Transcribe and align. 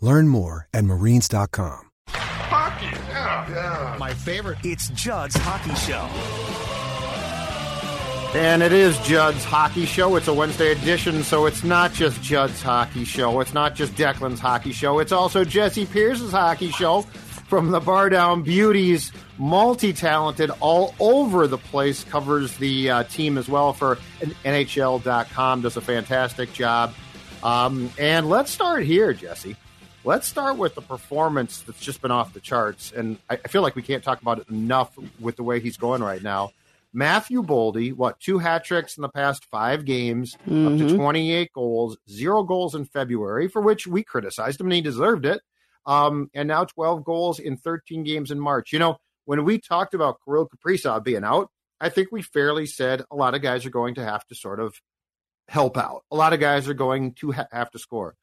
Learn 0.00 0.28
more 0.28 0.68
at 0.74 0.84
marines.com. 0.84 1.90
Hockey, 2.08 2.86
yeah, 3.08 3.50
yeah. 3.50 3.96
My 3.98 4.12
favorite. 4.12 4.58
It's 4.62 4.88
Judd's 4.90 5.36
Hockey 5.36 5.74
Show. 5.74 6.08
And 8.38 8.62
it 8.62 8.72
is 8.72 8.98
Judd's 8.98 9.44
Hockey 9.44 9.86
Show. 9.86 10.16
It's 10.16 10.28
a 10.28 10.34
Wednesday 10.34 10.72
edition, 10.72 11.22
so 11.22 11.46
it's 11.46 11.64
not 11.64 11.92
just 11.94 12.20
Judd's 12.22 12.60
Hockey 12.60 13.04
Show. 13.04 13.40
It's 13.40 13.54
not 13.54 13.74
just 13.74 13.94
Declan's 13.94 14.40
Hockey 14.40 14.72
Show. 14.72 14.98
It's 14.98 15.12
also 15.12 15.42
Jesse 15.44 15.86
Pierce's 15.86 16.32
Hockey 16.32 16.70
Show 16.70 17.02
from 17.48 17.70
the 17.70 17.80
Bar 17.80 18.10
Down 18.10 18.42
Beauties. 18.42 19.10
Multi 19.38 19.92
talented, 19.94 20.50
all 20.60 20.94
over 21.00 21.46
the 21.46 21.56
place, 21.58 22.04
covers 22.04 22.56
the 22.58 22.90
uh, 22.90 23.02
team 23.04 23.38
as 23.38 23.48
well 23.48 23.72
for 23.72 23.96
NHL.com. 24.44 25.62
Does 25.62 25.76
a 25.78 25.80
fantastic 25.80 26.52
job. 26.52 26.92
Um, 27.42 27.90
and 27.98 28.28
let's 28.28 28.50
start 28.50 28.84
here, 28.84 29.14
Jesse. 29.14 29.56
Let's 30.06 30.28
start 30.28 30.56
with 30.56 30.76
the 30.76 30.82
performance 30.82 31.62
that's 31.62 31.80
just 31.80 32.00
been 32.00 32.12
off 32.12 32.32
the 32.32 32.38
charts. 32.38 32.92
And 32.92 33.18
I, 33.28 33.40
I 33.44 33.48
feel 33.48 33.60
like 33.60 33.74
we 33.74 33.82
can't 33.82 34.04
talk 34.04 34.22
about 34.22 34.38
it 34.38 34.48
enough 34.48 34.96
with 35.18 35.34
the 35.34 35.42
way 35.42 35.58
he's 35.58 35.76
going 35.76 36.00
right 36.00 36.22
now. 36.22 36.52
Matthew 36.92 37.42
Boldy, 37.42 37.92
what, 37.92 38.20
two 38.20 38.38
hat 38.38 38.64
tricks 38.64 38.96
in 38.96 39.02
the 39.02 39.08
past 39.08 39.46
five 39.46 39.84
games, 39.84 40.36
up 40.68 40.78
to 40.78 40.96
28 40.96 41.52
goals, 41.52 41.98
zero 42.08 42.44
goals 42.44 42.76
in 42.76 42.84
February, 42.84 43.48
for 43.48 43.60
which 43.60 43.88
we 43.88 44.04
criticized 44.04 44.60
him 44.60 44.68
and 44.68 44.74
he 44.74 44.80
deserved 44.80 45.26
it. 45.26 45.42
Um, 45.86 46.30
and 46.32 46.46
now 46.46 46.64
12 46.64 47.02
goals 47.04 47.40
in 47.40 47.56
13 47.56 48.04
games 48.04 48.30
in 48.30 48.38
March. 48.38 48.72
You 48.72 48.78
know, 48.78 48.98
when 49.24 49.44
we 49.44 49.58
talked 49.58 49.92
about 49.92 50.20
Kirill 50.24 50.48
Kaprizov 50.48 51.02
being 51.02 51.24
out, 51.24 51.50
I 51.80 51.88
think 51.88 52.12
we 52.12 52.22
fairly 52.22 52.66
said 52.66 53.02
a 53.10 53.16
lot 53.16 53.34
of 53.34 53.42
guys 53.42 53.66
are 53.66 53.70
going 53.70 53.96
to 53.96 54.04
have 54.04 54.24
to 54.28 54.36
sort 54.36 54.60
of 54.60 54.80
help 55.48 55.76
out. 55.76 56.04
A 56.12 56.16
lot 56.16 56.32
of 56.32 56.38
guys 56.38 56.68
are 56.68 56.74
going 56.74 57.14
to 57.14 57.32
ha- 57.32 57.48
have 57.50 57.72
to 57.72 57.80
score. 57.80 58.14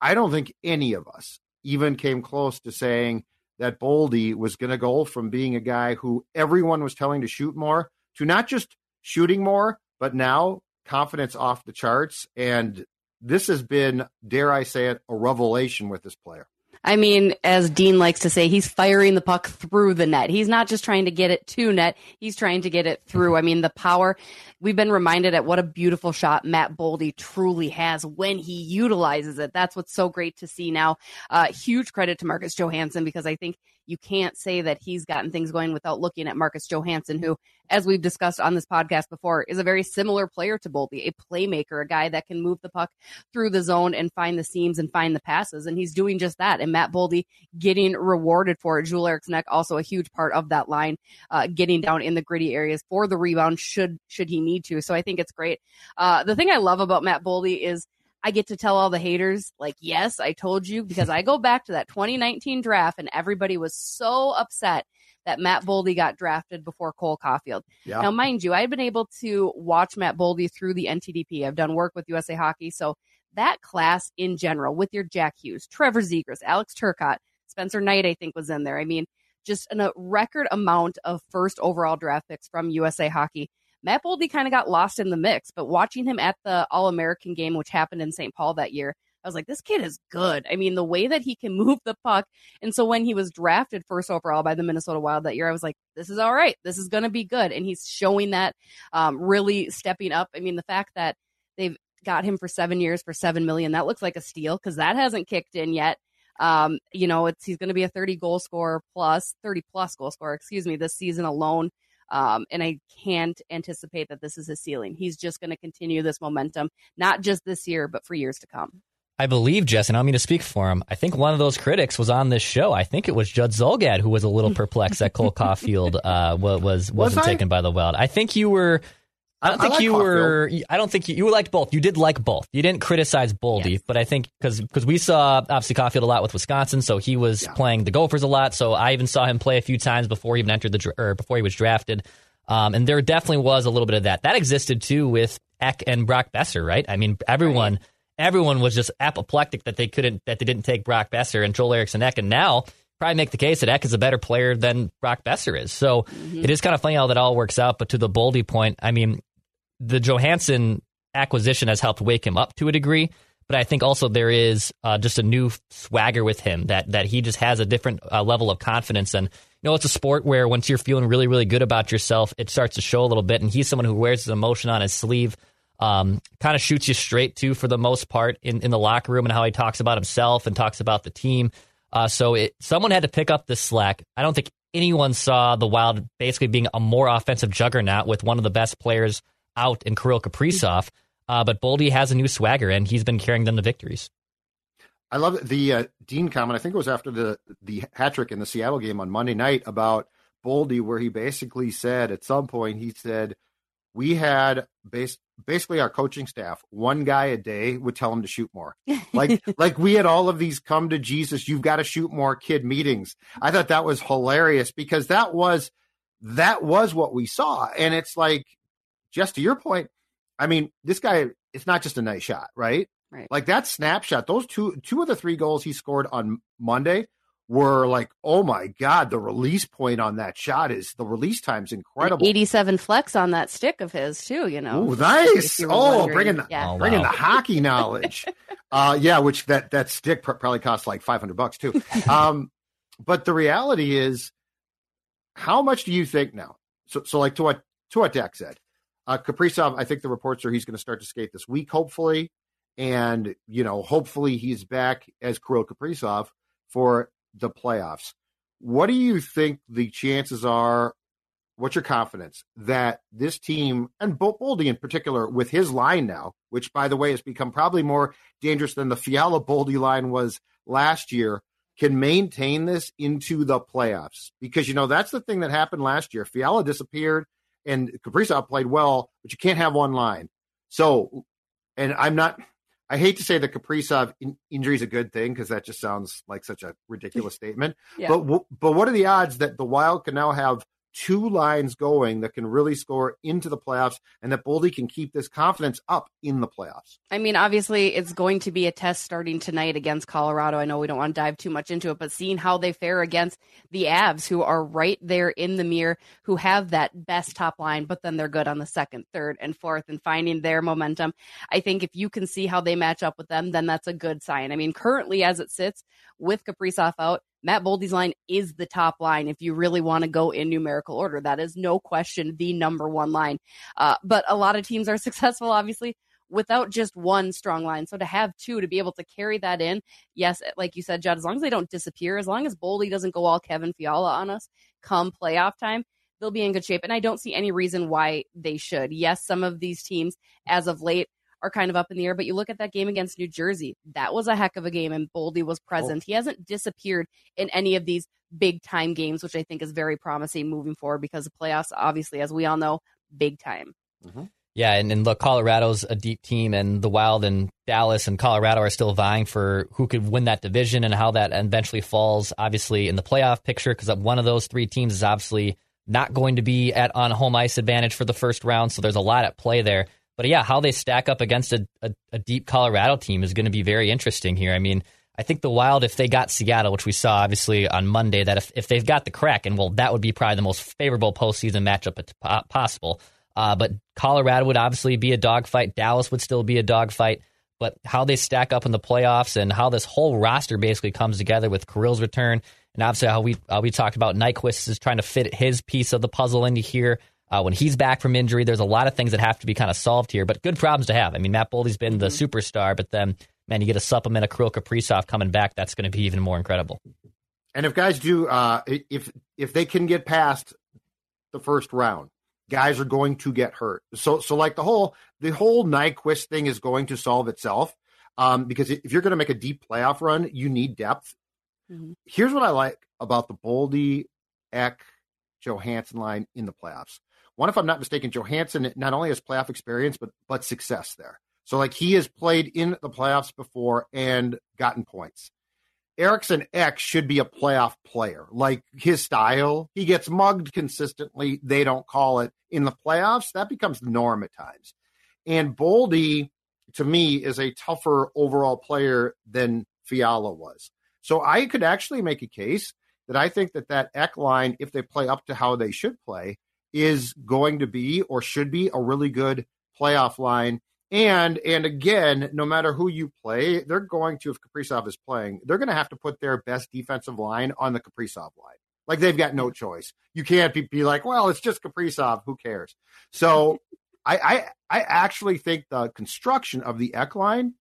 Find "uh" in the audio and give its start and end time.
31.30-31.52, 51.30-51.46, 55.96-56.24, 125.96-126.36, 164.84-164.98, 168.10-168.22, 181.90-182.06, 191.28-191.44, 195.72-195.84, 238.70-238.98, 249.08-249.18, 323.76-323.96, 383.36-383.54, 393.48-393.60, 397.30-397.42, 408.28-408.62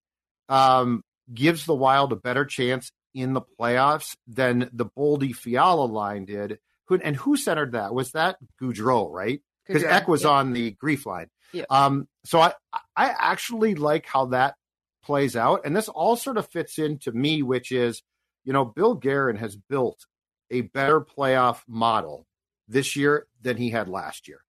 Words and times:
um, 0.48 1.04
gives 1.34 1.66
the 1.66 1.76
Wild 1.76 2.14
a 2.14 2.16
better 2.16 2.46
chance 2.46 2.92
in 3.18 3.34
the 3.34 3.42
playoffs 3.42 4.16
than 4.28 4.70
the 4.72 4.86
Boldy 4.86 5.36
Fiala 5.36 5.86
line 5.86 6.26
did. 6.26 6.60
Who, 6.88 6.96
and 6.96 7.16
who 7.16 7.36
centered 7.36 7.74
that? 7.74 7.94
Was 7.94 8.12
that 8.12 8.38
Gaudreau, 8.62 9.12
right? 9.12 9.42
Because 9.66 9.84
Ek 9.84 10.08
was 10.08 10.24
yeah. 10.24 10.30
on 10.30 10.54
the 10.54 10.72
grief 10.72 11.06
line. 11.06 11.28
Yeah. 11.52 11.66
Um, 11.70 12.08
so 12.24 12.40
I, 12.40 12.54
I 12.96 13.14
actually 13.18 13.76
like 13.76 14.06
how 14.06 14.28
that 14.28 14.56
plays 15.04 15.36
out. 15.36 15.62
And 15.66 15.76
this 15.76 15.90
all 15.90 16.16
sort 16.16 16.38
of 16.38 16.48
fits 16.48 16.78
into 16.78 17.12
me, 17.12 17.42
which 17.42 17.72
is, 17.72 18.04
you 18.46 18.54
know, 18.54 18.64
Bill 18.64 18.96
Guerin 18.96 19.38
has 19.38 19.56
built 19.56 20.06
a 20.50 20.62
better 20.62 21.02
playoff 21.02 21.62
model 21.68 22.26
this 22.68 22.96
year 22.96 23.28
than 23.42 23.58
he 23.58 23.70
had 23.70 23.90
last 23.90 24.28
year. 24.28 24.40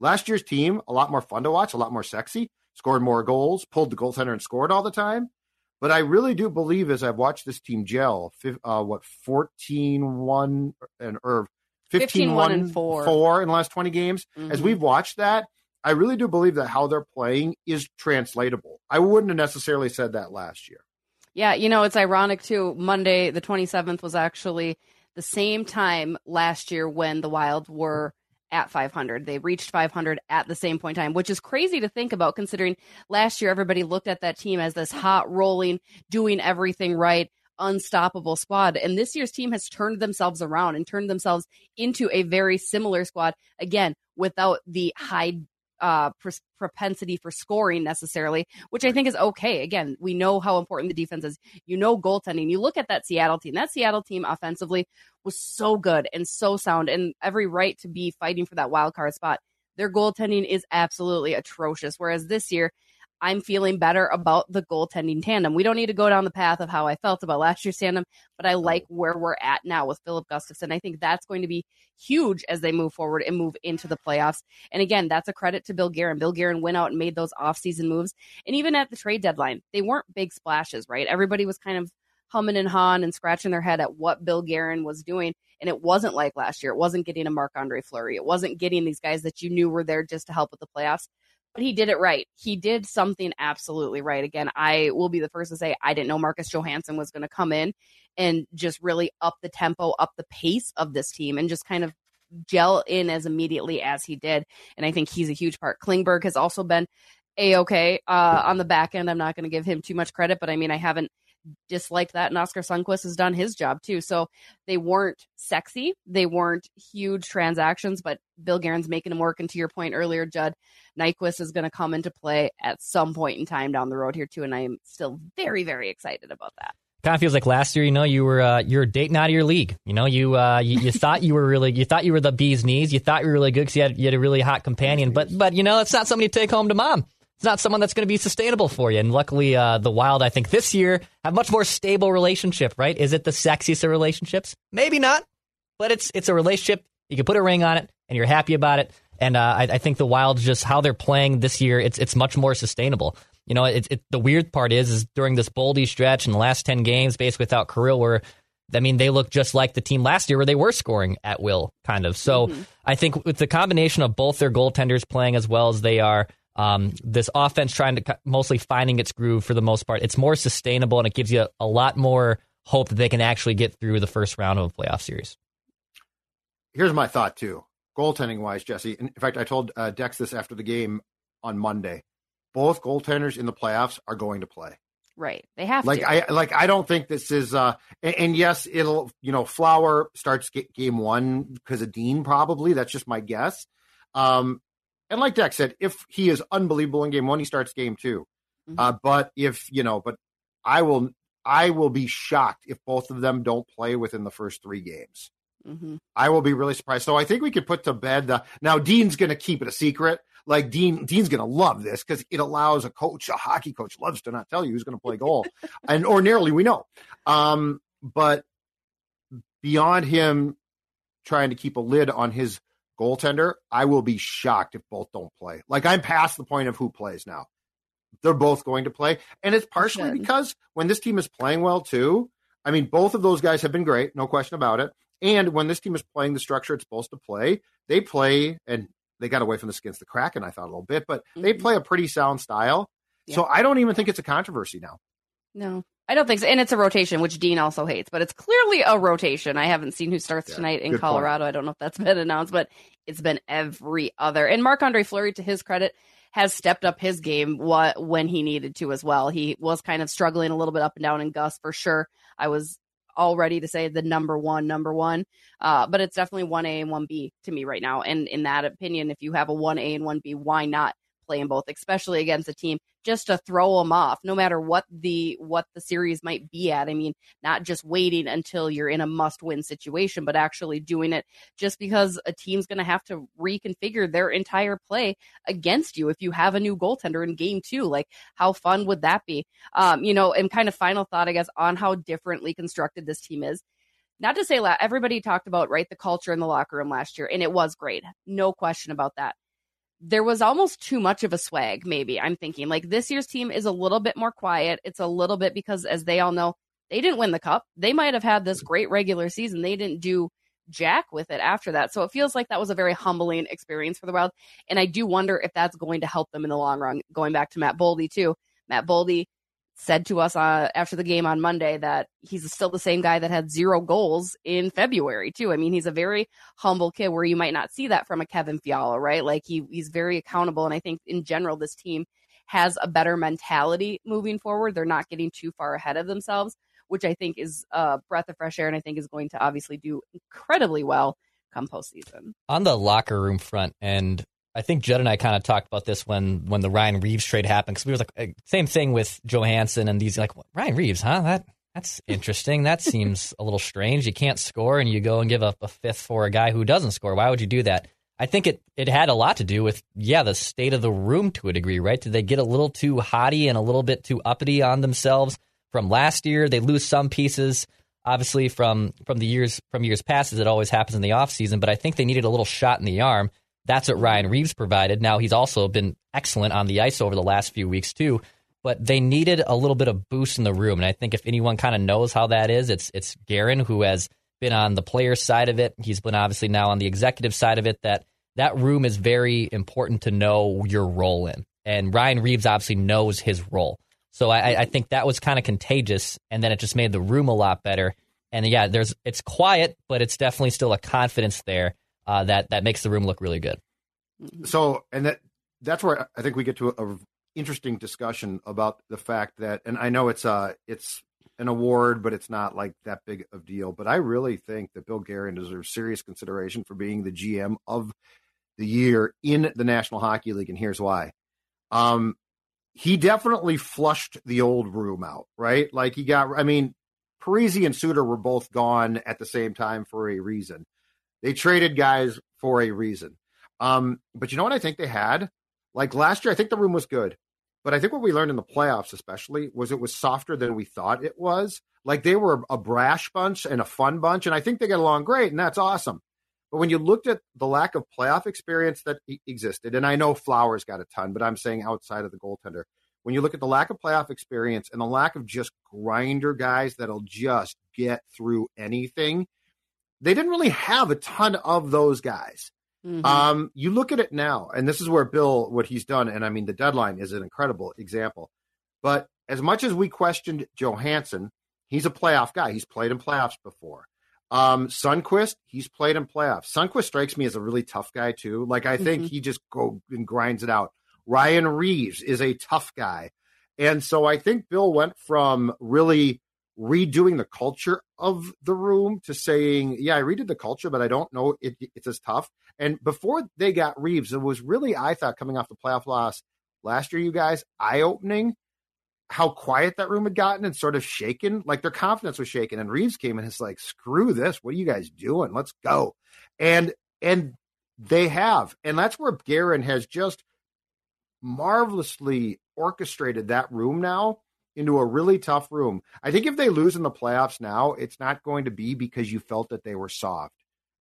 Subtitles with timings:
[0.00, 3.22] Last year's team, a lot more fun to watch, a lot more sexy, scored more
[3.22, 5.30] goals, pulled the goaltender and scored all the time.
[5.80, 8.32] But I really do believe as I've watched this team gel,
[8.64, 11.46] uh, what, 14 1 and or
[11.90, 13.04] 15 1 and four.
[13.04, 14.26] 4 in the last 20 games.
[14.36, 14.64] As Mhm.
[14.64, 15.46] we've watched that,
[15.84, 18.80] I really do believe that how they're playing is translatable.
[18.90, 20.80] I wouldn't have necessarily said that last year.
[21.34, 22.74] Yeah, you know, it's ironic too.
[22.76, 24.76] Monday, the 27th, was actually
[25.14, 28.12] the same time last year when the Wild were
[28.50, 29.26] at 500.
[29.26, 32.36] They reached 500 at the same point in time, which is crazy to think about
[32.36, 32.76] considering
[33.08, 38.36] last year everybody looked at that team as this hot, rolling, doing everything right, unstoppable
[38.36, 38.76] squad.
[38.76, 43.04] And this year's team has turned themselves around and turned themselves into a very similar
[43.04, 45.40] squad, again, without the high
[45.80, 49.62] uh, pr- propensity for scoring necessarily, which I think is okay.
[49.62, 51.38] Again, we know how important the defense is.
[51.66, 52.50] You know, goaltending.
[52.50, 53.54] You look at that Seattle team.
[53.54, 54.86] That Seattle team offensively
[55.24, 58.94] was so good and so sound, and every right to be fighting for that wild
[58.94, 59.40] card spot.
[59.76, 61.94] Their goaltending is absolutely atrocious.
[61.98, 62.72] Whereas this year,
[63.20, 65.54] I'm feeling better about the goaltending tandem.
[65.54, 67.76] We don't need to go down the path of how I felt about last year's
[67.76, 68.04] tandem,
[68.36, 70.72] but I like where we're at now with Filip Gustavsson.
[70.72, 71.64] I think that's going to be
[72.00, 74.42] huge as they move forward and move into the playoffs.
[74.70, 76.18] And again, that's a credit to Bill Guerin.
[76.18, 78.14] Bill Guerin went out and made those offseason moves.
[78.46, 81.06] And even at the trade deadline, they weren't big splashes, right?
[81.06, 81.90] Everybody was kind of
[82.28, 85.34] humming and hawing and scratching their head at what Bill Guerin was doing.
[85.60, 86.72] And it wasn't like last year.
[86.72, 88.14] It wasn't getting a Marc Andre Fleury.
[88.14, 90.68] It wasn't getting these guys that you knew were there just to help with the
[90.68, 91.08] playoffs
[91.54, 92.26] but he did it right.
[92.36, 94.24] He did something absolutely right.
[94.24, 97.22] Again, I will be the first to say I didn't know Marcus Johansson was going
[97.22, 97.72] to come in
[98.16, 101.84] and just really up the tempo, up the pace of this team, and just kind
[101.84, 101.92] of
[102.46, 104.44] gel in as immediately as he did.
[104.76, 105.78] And I think he's a huge part.
[105.80, 106.86] Klingberg has also been
[107.38, 109.08] a okay uh, on the back end.
[109.08, 111.10] I'm not going to give him too much credit, but I mean, I haven't
[111.68, 112.30] disliked that.
[112.30, 114.00] And Oskar Sundqvist has done his job too.
[114.00, 114.28] So
[114.66, 119.40] they weren't sexy, they weren't huge transactions, but Bill Guerin's making them work.
[119.40, 120.54] And to your point earlier, Judd,
[120.98, 124.14] Nyquist is going to come into play at some point in time down the road
[124.14, 126.74] here too, and I am still very, very excited about that.
[127.04, 129.26] Kind of feels like last year, you know, you were uh, you were dating out
[129.26, 129.76] of your league.
[129.84, 132.32] You know, you uh, you, you thought you were really you thought you were the
[132.32, 132.92] bee's knees.
[132.92, 135.12] You thought you were really good because you had you had a really hot companion.
[135.12, 137.06] But but you know, it's not somebody to take home to mom.
[137.38, 138.98] It's not someone that's going to be sustainable for you.
[138.98, 142.74] And luckily, uh, the Wild, I think this year have much more stable relationship.
[142.76, 142.96] Right?
[142.96, 144.56] Is it the sexiest of relationships?
[144.72, 145.24] Maybe not,
[145.78, 146.84] but it's it's a relationship.
[147.08, 148.90] You can put a ring on it, and you're happy about it.
[149.20, 152.16] And uh, I, I think the Wild just how they're playing this year, it's it's
[152.16, 153.16] much more sustainable.
[153.46, 156.38] You know, it, it, the weird part is, is during this boldy stretch in the
[156.38, 158.20] last 10 games, basically without Kirill, where,
[158.74, 161.40] I mean, they look just like the team last year where they were scoring at
[161.40, 162.16] will, kind of.
[162.18, 162.62] So Mm-hmm.
[162.84, 166.28] I think with the combination of both their goaltenders playing as well as they are,
[166.58, 170.34] um, this offense trying to mostly finding its groove for the most part, it's more
[170.36, 173.78] sustainable and it gives you a, a lot more hope that they can actually get
[173.80, 175.38] through the first round of a playoff series.
[176.74, 177.64] Here's my thought too,
[177.96, 178.96] goaltending wise, Jesse.
[178.98, 181.00] In fact, I told uh, Dex this after the game
[181.42, 182.02] on Monday.
[182.52, 184.78] Both goaltenders in the playoffs are going to play.
[185.16, 185.44] Right.
[185.56, 186.08] They have like to.
[186.08, 187.74] I like I don't think this is uh
[188.04, 192.72] and, and yes it'll you know Flower starts ga- game one because of Dean probably
[192.72, 193.66] that's just my guess
[194.14, 194.60] um
[195.10, 198.26] and like Dex said if he is unbelievable in game one he starts game 2
[198.70, 198.74] Mhm.
[198.78, 200.16] uh but if you know but
[200.64, 201.10] I will
[201.44, 205.30] I will be shocked if both of them don't play within the first three games.
[205.64, 207.04] Hmm I will be really surprised.
[207.04, 209.68] So I think we could put to bed the now Dean's going to keep it
[209.68, 210.20] a secret.
[210.46, 213.98] Like Dean Dean's going to love this because it allows a coach, a hockey coach,
[214.00, 215.46] loves to not tell you who's going to play goal,
[215.88, 216.84] and ordinarily we know.
[217.26, 218.44] Um, but
[219.62, 220.56] beyond him
[221.24, 222.60] trying to keep a lid on his
[222.98, 225.62] goaltender, I will be shocked if both don't play.
[225.68, 227.46] Like I'm past the point of who plays now.
[228.22, 230.20] They're both going to play, and it's partially Good.
[230.20, 232.30] because when this team is playing well too.
[232.64, 234.90] I mean, both of those guys have been great, no question about it.
[235.22, 238.88] And when this team is playing the structure it's supposed to play, they play and
[239.20, 241.54] they got away from the skins the Kraken, I thought a little bit, but they
[241.54, 241.60] Mhm.
[241.60, 242.88] play a pretty sound style.
[243.30, 244.98] So I don't even think it's a controversy now.
[245.58, 246.46] No, I don't think so.
[246.46, 249.56] And it's a rotation, which Dean also hates, but it's clearly a rotation.
[249.56, 251.00] I haven't seen who starts Yeah, tonight in good point.
[251.00, 251.44] Colorado.
[251.44, 252.68] I don't know if that's been announced, but
[253.06, 254.46] it's been every other.
[254.46, 255.94] And Marc Andre Fleury, to his credit,
[256.30, 259.28] has stepped up his game what when he needed to as well.
[259.30, 262.08] He was kind of struggling a little bit up and down in Gus for sure.
[262.38, 262.78] I was
[263.16, 265.24] all ready to say the number one, number one.
[265.60, 268.02] Uh, but it's definitely one A and one B to me right now.
[268.02, 270.94] And in that opinion, if you have a one A and one B, why not
[271.28, 274.84] play in both, especially against a team just to throw them off, no matter what
[274.90, 276.88] the what the series might be at.
[276.88, 281.24] I mean, not just waiting until you're in a must-win situation, but actually doing it
[281.56, 285.16] just because a team's going to have to reconfigure their entire play
[285.46, 287.84] against you if you have a new goaltender in game two.
[287.84, 289.46] Like, how fun would that be?
[289.74, 293.20] Um, you know, and kind of final thought, I guess, on how differently constructed this
[293.20, 293.62] team is
[294.20, 297.28] not to say everybody talked about right the culture in the locker room last year
[297.32, 299.36] and it was great no question about that
[300.00, 302.68] there was almost too much of a swag maybe i'm thinking.
[302.68, 304.80] Like this year's team is a little bit more quiet.
[304.84, 306.54] It's a little bit because as they all know
[306.90, 307.64] they didn't win the cup.
[307.76, 309.62] They might have had this great regular season.
[309.62, 310.30] They didn't do
[310.70, 311.92] jack with it after that.
[311.92, 314.30] So it feels like that was a very humbling experience for the wild.
[314.68, 317.00] And i do wonder if that's going to help them in the long run.
[317.12, 318.34] Going back to matt boldy too.
[318.68, 319.26] Matt boldy
[319.78, 323.20] said to us uh, after the game on Monday that he's still the same guy
[323.20, 325.52] that had zero goals in February too.
[325.52, 328.26] I mean, he's a very humble kid where you might not see that from a
[328.26, 329.24] Kevin Fiala, right?
[329.24, 332.04] Like he he's very accountable, and I think in general this team
[332.46, 334.74] has a better mentality moving forward.
[334.74, 336.56] They're not getting too far ahead of themselves,
[336.88, 339.38] which I think is a breath of fresh air, and I think is going to
[339.38, 341.16] obviously do incredibly well
[341.54, 342.32] come postseason.
[342.48, 344.24] On the locker room front, and
[344.58, 347.24] I think Judd and I kind of talked about this when when the Ryan Reaves
[347.24, 350.74] trade happened because we were like eh, same thing with Johansson and these like Ryan
[350.74, 351.20] Reaves, huh?
[351.20, 351.44] That
[351.76, 352.64] that's interesting.
[352.64, 354.04] That seems a little strange.
[354.04, 356.64] You can't score and you go and give up a fifth for a guy who
[356.64, 357.14] doesn't score.
[357.14, 357.86] Why would you do that?
[358.18, 360.90] I think it it had a lot to do with yeah the state of the
[360.90, 362.00] room to a degree, right?
[362.00, 365.38] Did they get a little too haughty and a little bit too uppity on themselves
[365.70, 366.48] from last year?
[366.48, 367.64] They lose some pieces
[368.04, 371.60] obviously from from the years from years past as it always happens in the offseason,
[371.60, 373.30] but I think they needed a little shot in the arm
[373.66, 375.02] that's what Ryan Reaves provided.
[375.02, 378.20] Now he's also been excellent on the ice over the last few weeks too.
[378.64, 381.22] But they needed a little bit of boost in the room, and I think if
[381.24, 384.08] anyone kind of knows how that is, it's it's Guerin who has
[384.40, 385.74] been on the player side of it.
[385.78, 387.78] He's been obviously now on the executive side of it.
[387.82, 392.74] That that room is very important to know your role in, and Ryan Reaves obviously
[392.74, 393.78] knows his role.
[394.10, 397.00] So I, I think that was kind of contagious, and then it just made the
[397.00, 397.94] room a lot better.
[398.32, 401.76] And yeah, there's it's quiet, but it's definitely still a confidence there
[402.08, 403.60] uh, that that makes the room look really good.
[404.44, 405.20] So, and that
[405.60, 406.98] that's where I think we get to a, a
[407.36, 411.02] interesting discussion about the fact that, and I know it's uh it's
[411.38, 413.72] an award, but it's not like that big of deal.
[413.72, 417.92] But I really think that Bill Guerin deserves serious consideration for being the GM of
[418.56, 421.12] the year in the National Hockey League, and here's why.
[421.70, 422.16] Um,
[422.72, 425.72] he definitely flushed the old room out, right?
[425.74, 426.74] Like he got, I mean,
[427.22, 430.64] Parise and Suter were both gone at the same time for a reason.
[431.22, 433.16] They traded guys for a reason.
[433.60, 435.30] Um, but you know what I think they had?
[435.74, 437.16] Like last year, I think the room was good.
[437.64, 440.54] But I think what we learned in the playoffs, especially, was it was softer than
[440.54, 441.60] we thought it was.
[441.84, 444.78] Like they were a brash bunch and a fun bunch, and I think they get
[444.78, 446.00] along great, and that's awesome.
[446.50, 450.14] But when you looked at the lack of playoff experience that existed, and I know
[450.14, 452.62] Flowers got a ton, but I'm saying outside of the goaltender,
[453.02, 456.34] when you look at the lack of playoff experience and the lack of just grinder
[456.34, 459.26] guys that'll just get through anything,
[460.00, 462.50] they didn't really have a ton of those guys.
[462.86, 463.04] Mm-hmm.
[463.04, 466.24] Um, you look at it now, and this is where Bill, what he's done, and
[466.24, 468.30] I mean, the deadline is an incredible example.
[468.82, 471.30] But as much as we questioned Johansson,
[471.66, 472.52] he's a playoff guy.
[472.52, 473.86] He's played in playoffs before.
[474.30, 476.52] Um, Sundqvist, he's played in playoffs.
[476.52, 478.44] Sundqvist strikes me as a really tough guy too.
[478.44, 479.10] Like I think mm-hmm.
[479.10, 480.72] he just go and grinds it out.
[481.06, 483.10] Ryan Reaves is a tough guy.
[483.56, 486.20] And so I think Bill went from really
[486.58, 490.88] redoing the culture of the room to saying, yeah, I redid the culture, but I
[490.88, 492.28] don't know it, it's as tough.
[492.58, 496.22] And before they got Reaves, it was really, I thought, coming off the playoff loss
[496.64, 498.34] last year, you guys, eye opening
[499.10, 501.42] how quiet that room had gotten and sort of shaken.
[501.46, 502.58] Like their confidence was shaken.
[502.58, 504.38] And Reaves came and it's like, screw this.
[504.42, 505.32] What are you guys doing?
[505.32, 505.94] Let's go.
[506.38, 507.34] And, and
[507.78, 508.54] they have.
[508.64, 510.24] And that's where Guerin has just
[511.22, 514.18] marvelously orchestrated that room now
[514.58, 515.82] into a really tough room.
[516.02, 519.10] I think if they lose in the playoffs now, it's not going to be because
[519.10, 520.34] you felt that they were soft.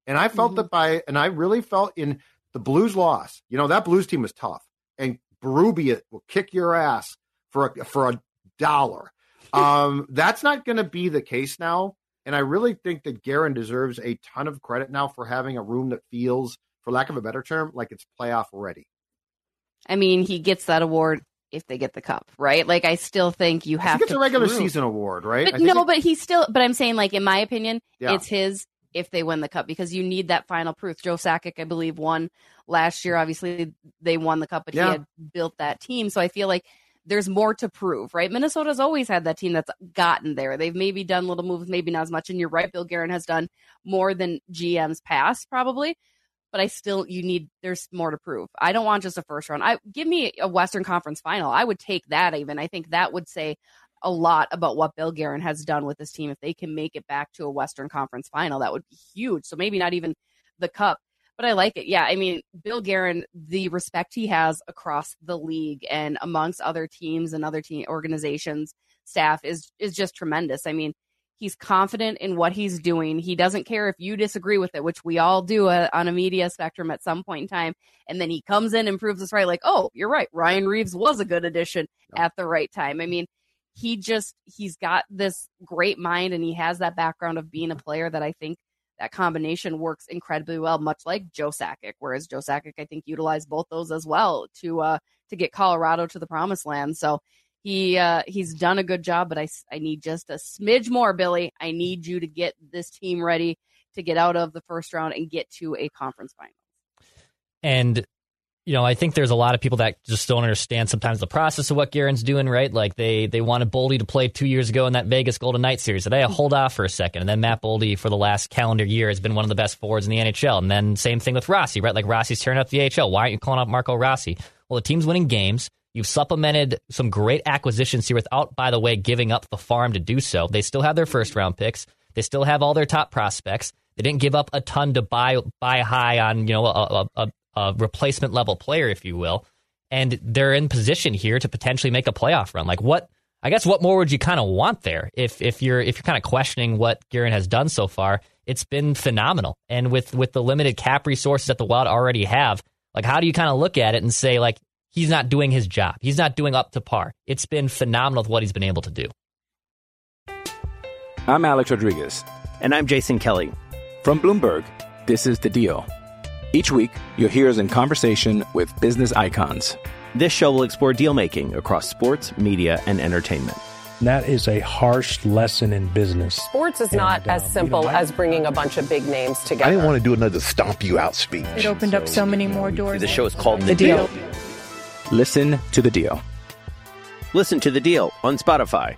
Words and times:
And 0.07 0.17
I 0.17 0.27
felt 0.29 0.51
mm-hmm. 0.51 0.61
that 0.63 0.71
by, 0.71 1.03
and 1.07 1.17
I 1.17 1.27
really 1.27 1.61
felt 1.61 1.93
in 1.95 2.21
the 2.53 2.59
Blues 2.59 2.95
loss, 2.95 3.41
you 3.49 3.57
know, 3.57 3.67
that 3.67 3.85
Blues 3.85 4.07
team 4.07 4.21
was 4.23 4.33
tough. 4.33 4.63
And 4.97 5.19
Berube 5.43 6.01
will 6.09 6.23
kick 6.27 6.53
your 6.53 6.73
ass 6.73 7.15
for 7.51 7.73
a, 7.77 7.85
for 7.85 8.09
a 8.09 8.21
dollar. 8.57 9.11
Um, 9.53 10.07
that's 10.11 10.43
not 10.43 10.65
going 10.65 10.77
to 10.77 10.83
be 10.83 11.09
the 11.09 11.21
case 11.21 11.59
now. 11.59 11.95
And 12.25 12.35
I 12.35 12.39
really 12.39 12.73
think 12.73 13.03
that 13.03 13.23
Guerin 13.23 13.53
deserves 13.53 13.99
a 13.99 14.19
ton 14.33 14.47
of 14.47 14.61
credit 14.61 14.89
now 14.89 15.07
for 15.07 15.25
having 15.25 15.57
a 15.57 15.63
room 15.63 15.89
that 15.89 16.01
feels, 16.11 16.57
for 16.81 16.91
lack 16.91 17.09
of 17.09 17.15
a 17.15 17.21
better 17.21 17.43
term, 17.43 17.71
like 17.73 17.91
it's 17.91 18.05
playoff 18.19 18.45
ready. 18.51 18.87
I 19.87 19.95
mean, 19.95 20.25
he 20.25 20.39
gets 20.39 20.65
that 20.65 20.81
award 20.81 21.21
if 21.51 21.65
they 21.67 21.77
get 21.77 21.93
the 21.93 22.01
cup, 22.01 22.31
right? 22.37 22.67
Like 22.67 22.85
I 22.85 22.95
still 22.95 23.31
think 23.31 23.65
you 23.65 23.77
have 23.77 23.99
think 23.99 24.09
to. 24.09 24.13
It's 24.13 24.17
a 24.17 24.19
regular 24.19 24.47
prove. 24.47 24.57
season 24.57 24.83
award, 24.83 25.25
right? 25.25 25.49
But 25.51 25.61
no, 25.61 25.81
it... 25.81 25.87
but 25.87 25.97
he's 25.97 26.21
still. 26.21 26.45
But 26.49 26.61
I'm 26.61 26.73
saying, 26.73 26.95
like 26.95 27.13
in 27.13 27.23
my 27.23 27.39
opinion, 27.39 27.81
yeah. 27.99 28.13
it's 28.13 28.27
his 28.27 28.65
if 28.93 29.09
they 29.11 29.23
win 29.23 29.41
the 29.41 29.49
cup 29.49 29.67
because 29.67 29.93
you 29.93 30.03
need 30.03 30.29
that 30.29 30.47
final 30.47 30.73
proof. 30.73 31.01
Joe 31.01 31.15
Sakic, 31.15 31.59
I 31.59 31.63
believe, 31.63 31.97
won 31.97 32.29
last 32.67 33.05
year. 33.05 33.15
Obviously, 33.15 33.73
they 34.01 34.17
won 34.17 34.39
the 34.39 34.47
cup, 34.47 34.65
but 34.65 34.73
yeah. 34.75 34.85
he 34.85 34.91
had 34.91 35.05
built 35.33 35.57
that 35.57 35.79
team. 35.79 36.09
So 36.09 36.19
I 36.19 36.27
feel 36.27 36.47
like 36.47 36.65
there's 37.05 37.29
more 37.29 37.53
to 37.55 37.69
prove, 37.69 38.13
right? 38.13 38.31
Minnesota's 38.31 38.79
always 38.79 39.07
had 39.07 39.23
that 39.23 39.37
team 39.37 39.53
that's 39.53 39.71
gotten 39.93 40.35
there. 40.35 40.57
They've 40.57 40.75
maybe 40.75 41.03
done 41.03 41.27
little 41.27 41.45
moves, 41.45 41.69
maybe 41.69 41.89
not 41.89 42.01
as 42.01 42.11
much. 42.11 42.29
And 42.29 42.39
you're 42.39 42.49
right, 42.49 42.71
Bill 42.71 42.83
Guerin 42.83 43.11
has 43.11 43.25
done 43.25 43.47
more 43.85 44.13
than 44.13 44.39
GM's 44.51 44.99
past, 45.01 45.49
probably. 45.49 45.97
But 46.51 46.61
I 46.61 46.67
still 46.67 47.05
you 47.07 47.23
need 47.23 47.49
there's 47.61 47.87
more 47.91 48.11
to 48.11 48.17
prove. 48.17 48.49
I 48.59 48.71
don't 48.71 48.85
want 48.85 49.03
just 49.03 49.17
a 49.17 49.23
first 49.23 49.49
round. 49.49 49.63
I 49.63 49.77
give 49.91 50.07
me 50.07 50.31
a 50.39 50.47
Western 50.47 50.83
Conference 50.83 51.21
final. 51.21 51.51
I 51.51 51.63
would 51.63 51.79
take 51.79 52.05
that 52.07 52.35
even. 52.35 52.59
I 52.59 52.67
think 52.67 52.89
that 52.89 53.13
would 53.13 53.27
say 53.27 53.57
a 54.03 54.11
lot 54.11 54.47
about 54.51 54.77
what 54.77 54.95
Bill 54.95 55.11
Guerin 55.11 55.41
has 55.41 55.65
done 55.65 55.85
with 55.85 55.97
this 55.97 56.11
team. 56.11 56.29
If 56.29 56.39
they 56.39 56.53
can 56.53 56.75
make 56.75 56.95
it 56.95 57.07
back 57.07 57.31
to 57.33 57.45
a 57.45 57.51
Western 57.51 57.89
Conference 57.89 58.29
final, 58.29 58.59
that 58.59 58.71
would 58.71 58.83
be 58.89 58.97
huge. 59.13 59.45
So 59.45 59.55
maybe 59.55 59.79
not 59.79 59.93
even 59.93 60.13
the 60.59 60.69
cup, 60.69 60.99
but 61.35 61.45
I 61.45 61.53
like 61.53 61.73
it. 61.75 61.87
Yeah, 61.87 62.03
I 62.03 62.15
mean, 62.15 62.41
Bill 62.63 62.81
Guerin, 62.81 63.25
the 63.33 63.69
respect 63.69 64.13
he 64.13 64.27
has 64.27 64.61
across 64.67 65.15
the 65.21 65.37
league 65.37 65.85
and 65.89 66.17
amongst 66.21 66.61
other 66.61 66.87
teams 66.87 67.33
and 67.33 67.43
other 67.43 67.61
team 67.61 67.85
organizations, 67.87 68.73
staff 69.05 69.43
is 69.43 69.71
is 69.79 69.95
just 69.95 70.15
tremendous. 70.15 70.67
I 70.67 70.73
mean, 70.73 70.93
he's 71.37 71.55
confident 71.55 72.17
in 72.19 72.35
what 72.35 72.51
he's 72.51 72.79
doing. 72.79 73.19
He 73.19 73.35
doesn't 73.35 73.65
care 73.65 73.89
if 73.89 73.95
you 73.99 74.17
disagree 74.17 74.57
with 74.57 74.71
it, 74.73 74.83
which 74.83 75.03
we 75.03 75.19
all 75.19 75.41
do 75.41 75.67
uh, 75.67 75.89
on 75.93 76.07
a 76.07 76.11
media 76.11 76.49
spectrum 76.49 76.91
at 76.91 77.03
some 77.03 77.23
point 77.23 77.43
in 77.43 77.47
time. 77.47 77.73
And 78.09 78.19
then 78.19 78.29
he 78.29 78.41
comes 78.41 78.73
in 78.73 78.87
and 78.87 78.99
proves 78.99 79.21
us 79.21 79.31
right. 79.31 79.47
Like, 79.47 79.61
oh, 79.63 79.89
you're 79.93 80.09
right. 80.09 80.27
Ryan 80.33 80.67
Reaves 80.67 80.95
was 80.95 81.19
a 81.19 81.25
good 81.25 81.45
addition 81.45 81.87
at 82.15 82.33
the 82.35 82.45
right 82.45 82.71
time. 82.71 83.01
I 83.01 83.05
mean, 83.05 83.27
he 83.73 83.97
just 83.97 84.33
he's 84.45 84.75
got 84.77 85.03
this 85.09 85.49
great 85.63 85.99
mind 85.99 86.33
and 86.33 86.43
he 86.43 86.53
has 86.55 86.79
that 86.79 86.95
background 86.95 87.37
of 87.37 87.51
being 87.51 87.69
a 87.71 87.75
player 87.75 88.09
that 88.09 88.23
I 88.23 88.33
think 88.39 88.57
that 88.99 89.11
combination 89.11 89.77
works 89.77 90.07
incredibly 90.07 90.57
well, 90.57 90.79
much 90.79 91.01
like 91.05 91.31
Joe 91.31 91.49
Sakic. 91.49 91.93
Whereas 91.99 92.25
Joe 92.25 92.39
Sakic, 92.39 92.73
I 92.79 92.85
think, 92.85 93.03
utilized 93.05 93.47
both 93.47 93.67
those 93.69 93.91
as 93.91 94.07
well 94.07 94.47
to 94.61 94.81
uh, 94.81 94.97
to 95.29 95.35
get 95.35 95.51
Colorado 95.51 96.07
to 96.07 96.17
the 96.17 96.25
promised 96.25 96.65
land. 96.65 96.97
So 96.97 97.19
he 97.63 97.97
uh, 97.97 98.23
he's 98.27 98.53
done 98.53 98.79
a 98.79 98.83
good 98.83 99.03
job, 99.03 99.29
but 99.29 99.37
I 99.37 99.47
I 99.71 99.79
need 99.79 100.01
just 100.01 100.29
a 100.29 100.35
smidge 100.35 100.89
more, 100.89 101.13
Billy. 101.13 101.53
I 101.59 101.71
need 101.71 102.05
you 102.05 102.19
to 102.19 102.27
get 102.27 102.53
this 102.71 102.89
team 102.89 103.21
ready 103.21 103.57
to 103.95 104.03
get 104.03 104.17
out 104.17 104.35
of 104.35 104.53
the 104.53 104.61
first 104.61 104.93
round 104.93 105.13
and 105.13 105.29
get 105.29 105.49
to 105.51 105.75
a 105.75 105.89
conference 105.89 106.33
final. 106.37 106.53
And 107.63 108.05
you 108.67 108.73
know, 108.73 108.83
I 108.83 108.95
think 108.95 109.13
there's 109.13 109.29
a 109.29 109.35
lot 109.35 109.55
of 109.55 109.61
people 109.61 109.77
that 109.77 110.03
just 110.03 110.27
don't 110.27 110.43
understand 110.43 110.89
sometimes 110.89 111.21
the 111.21 111.25
process 111.25 111.71
of 111.71 111.77
what 111.77 111.89
Guerin's 111.89 112.21
doing, 112.21 112.49
right? 112.49 112.71
Like 112.71 112.95
they 112.95 113.25
they 113.25 113.39
wanted 113.39 113.71
Boldy 113.71 113.97
to 113.99 114.05
play 114.05 114.27
two 114.27 114.45
years 114.45 114.69
ago 114.69 114.87
in 114.87 114.93
that 114.93 115.05
Vegas 115.05 115.37
Golden 115.37 115.61
Knights 115.61 115.83
series. 115.83 116.03
They 116.03 116.21
hold 116.23 116.53
off 116.53 116.73
for 116.73 116.83
a 116.83 116.89
second. 116.89 117.21
And 117.21 117.29
then 117.29 117.39
Matt 117.39 117.61
Boldy 117.61 117.97
for 117.97 118.09
the 118.09 118.17
last 118.17 118.49
calendar 118.49 118.83
year 118.83 119.07
has 119.07 119.21
been 119.21 119.35
one 119.35 119.45
of 119.45 119.49
the 119.49 119.55
best 119.55 119.79
forwards 119.79 120.05
in 120.05 120.11
the 120.11 120.17
NHL. 120.17 120.57
And 120.57 120.69
then 120.69 120.97
same 120.97 121.21
thing 121.21 121.33
with 121.33 121.47
Rossi, 121.47 121.79
right? 121.79 121.95
Like 121.95 122.07
Rossi's 122.07 122.41
turning 122.41 122.59
up 122.59 122.69
the 122.69 122.91
AHL. 122.91 123.09
Why 123.09 123.21
aren't 123.21 123.31
you 123.31 123.39
calling 123.39 123.61
up 123.61 123.69
Marco 123.69 123.95
Rossi? 123.95 124.37
Well, 124.67 124.75
the 124.75 124.81
team's 124.81 125.05
winning 125.05 125.27
games. 125.27 125.69
You've 125.97 126.05
supplemented 126.05 126.79
some 126.91 127.09
great 127.09 127.41
acquisitions 127.47 128.07
here 128.07 128.13
without, 128.13 128.55
by 128.55 128.69
the 128.69 128.79
way, 128.79 128.97
giving 128.97 129.31
up 129.31 129.47
the 129.49 129.57
farm 129.57 129.93
to 129.93 129.99
do 129.99 130.19
so. 130.19 130.45
They 130.45 130.61
still 130.61 130.83
have 130.83 130.95
their 130.95 131.07
first 131.07 131.35
round 131.35 131.57
picks. 131.57 131.87
They 132.13 132.21
still 132.21 132.43
have 132.43 132.61
all 132.61 132.75
their 132.75 132.85
top 132.85 133.09
prospects. 133.09 133.73
They 133.95 134.03
didn't 134.03 134.21
give 134.21 134.35
up 134.35 134.51
a 134.53 134.61
ton 134.61 134.93
to 134.93 135.01
buy 135.01 135.37
buy 135.59 135.79
high 135.79 136.19
on 136.19 136.47
you 136.47 136.53
know 136.53 136.67
a, 136.67 137.07
a, 137.15 137.27
a 137.55 137.73
replacement 137.75 138.31
level 138.31 138.55
player, 138.55 138.89
if 138.89 139.05
you 139.05 139.17
will, 139.17 139.47
and 139.89 140.19
they're 140.21 140.53
in 140.53 140.69
position 140.69 141.15
here 141.15 141.39
to 141.39 141.49
potentially 141.49 141.89
make 141.89 142.05
a 142.05 142.13
playoff 142.13 142.53
run. 142.53 142.67
Like 142.67 142.79
what? 142.79 143.09
I 143.41 143.49
guess 143.49 143.65
what 143.65 143.81
more 143.81 143.97
would 143.97 144.11
you 144.11 144.19
kind 144.19 144.39
of 144.39 144.47
want 144.47 144.83
there 144.83 145.09
if 145.15 145.41
if 145.41 145.63
you're 145.63 145.81
if 145.81 145.97
you're 145.97 146.03
kind 146.03 146.17
of 146.17 146.21
questioning 146.21 146.77
what 146.77 147.01
Guerin 147.09 147.33
has 147.33 147.47
done 147.47 147.69
so 147.69 147.87
far? 147.87 148.21
It's 148.45 148.65
been 148.65 148.93
phenomenal, 148.93 149.57
and 149.67 149.91
with 149.91 150.13
with 150.13 150.31
the 150.31 150.43
limited 150.43 150.77
cap 150.77 151.07
resources 151.07 151.47
that 151.47 151.57
the 151.57 151.65
Wild 151.65 151.87
already 151.87 152.25
have, 152.25 152.61
like 152.93 153.03
how 153.03 153.19
do 153.19 153.25
you 153.25 153.33
kind 153.33 153.49
of 153.49 153.57
look 153.57 153.79
at 153.79 153.95
it 153.95 154.03
and 154.03 154.13
say 154.13 154.37
like 154.37 154.59
he's 154.97 155.09
not 155.09 155.29
doing 155.29 155.51
his 155.51 155.67
job, 155.67 155.95
he's 156.01 156.17
not 156.17 156.35
doing 156.35 156.55
up 156.55 156.71
to 156.71 156.81
par? 156.81 157.13
It's 157.27 157.45
been 157.45 157.67
phenomenal 157.67 158.23
with 158.23 158.29
what 158.29 158.41
he's 158.41 158.51
been 158.51 158.63
able 158.63 158.81
to 158.81 158.91
do. 158.91 159.07
I'm 161.27 161.45
Alex 161.45 161.69
Rodriguez, 161.69 162.23
and 162.61 162.73
I'm 162.73 162.87
Jason 162.87 163.19
Kelly 163.19 163.51
from 164.03 164.19
Bloomberg. 164.19 164.65
This 165.05 165.27
is 165.27 165.37
the 165.39 165.49
Deal. 165.49 165.85
Each 166.51 166.71
week, 166.71 166.89
you'll 167.17 167.29
hear 167.29 167.47
us 167.47 167.59
in 167.59 167.67
conversation 167.67 168.43
with 168.55 168.73
business 168.81 169.11
icons. 169.11 169.77
This 170.15 170.33
show 170.33 170.51
will 170.51 170.63
explore 170.63 170.93
deal 170.93 171.13
making 171.13 171.53
across 171.53 171.87
sports, 171.87 172.35
media, 172.37 172.81
and 172.87 172.99
entertainment. 172.99 173.57
That 174.01 174.27
is 174.27 174.47
a 174.47 174.59
harsh 174.61 175.23
lesson 175.25 175.73
in 175.73 175.87
business. 175.89 176.35
Sports 176.35 176.81
is 176.81 176.91
not 176.91 177.21
and, 177.21 177.27
uh, 177.27 177.33
as 177.33 177.51
simple 177.51 177.81
you 177.81 177.87
know, 177.87 177.95
as 177.95 178.11
bringing 178.11 178.45
a 178.45 178.51
bunch 178.51 178.77
of 178.77 178.87
big 178.89 179.05
names 179.07 179.39
together. 179.39 179.65
I 179.65 179.71
didn't 179.71 179.85
want 179.85 179.97
to 179.97 180.03
do 180.03 180.13
another 180.13 180.39
stomp 180.39 180.83
you 180.83 180.97
out 180.97 181.13
speech. 181.13 181.45
It 181.55 181.65
opened 181.65 181.91
so, 181.91 181.97
up 181.99 182.07
so 182.07 182.25
many 182.25 182.47
more 182.47 182.71
doors. 182.71 183.01
The 183.01 183.07
show 183.07 183.25
is 183.25 183.35
called 183.35 183.61
The, 183.61 183.67
the 183.67 183.75
deal. 183.75 184.07
deal. 184.07 184.31
Listen 185.11 185.57
to 185.71 185.81
the 185.81 185.89
deal. 185.89 186.21
Listen 187.33 187.61
to 187.61 187.71
the 187.71 187.79
deal 187.79 188.11
on 188.23 188.37
Spotify. 188.37 188.97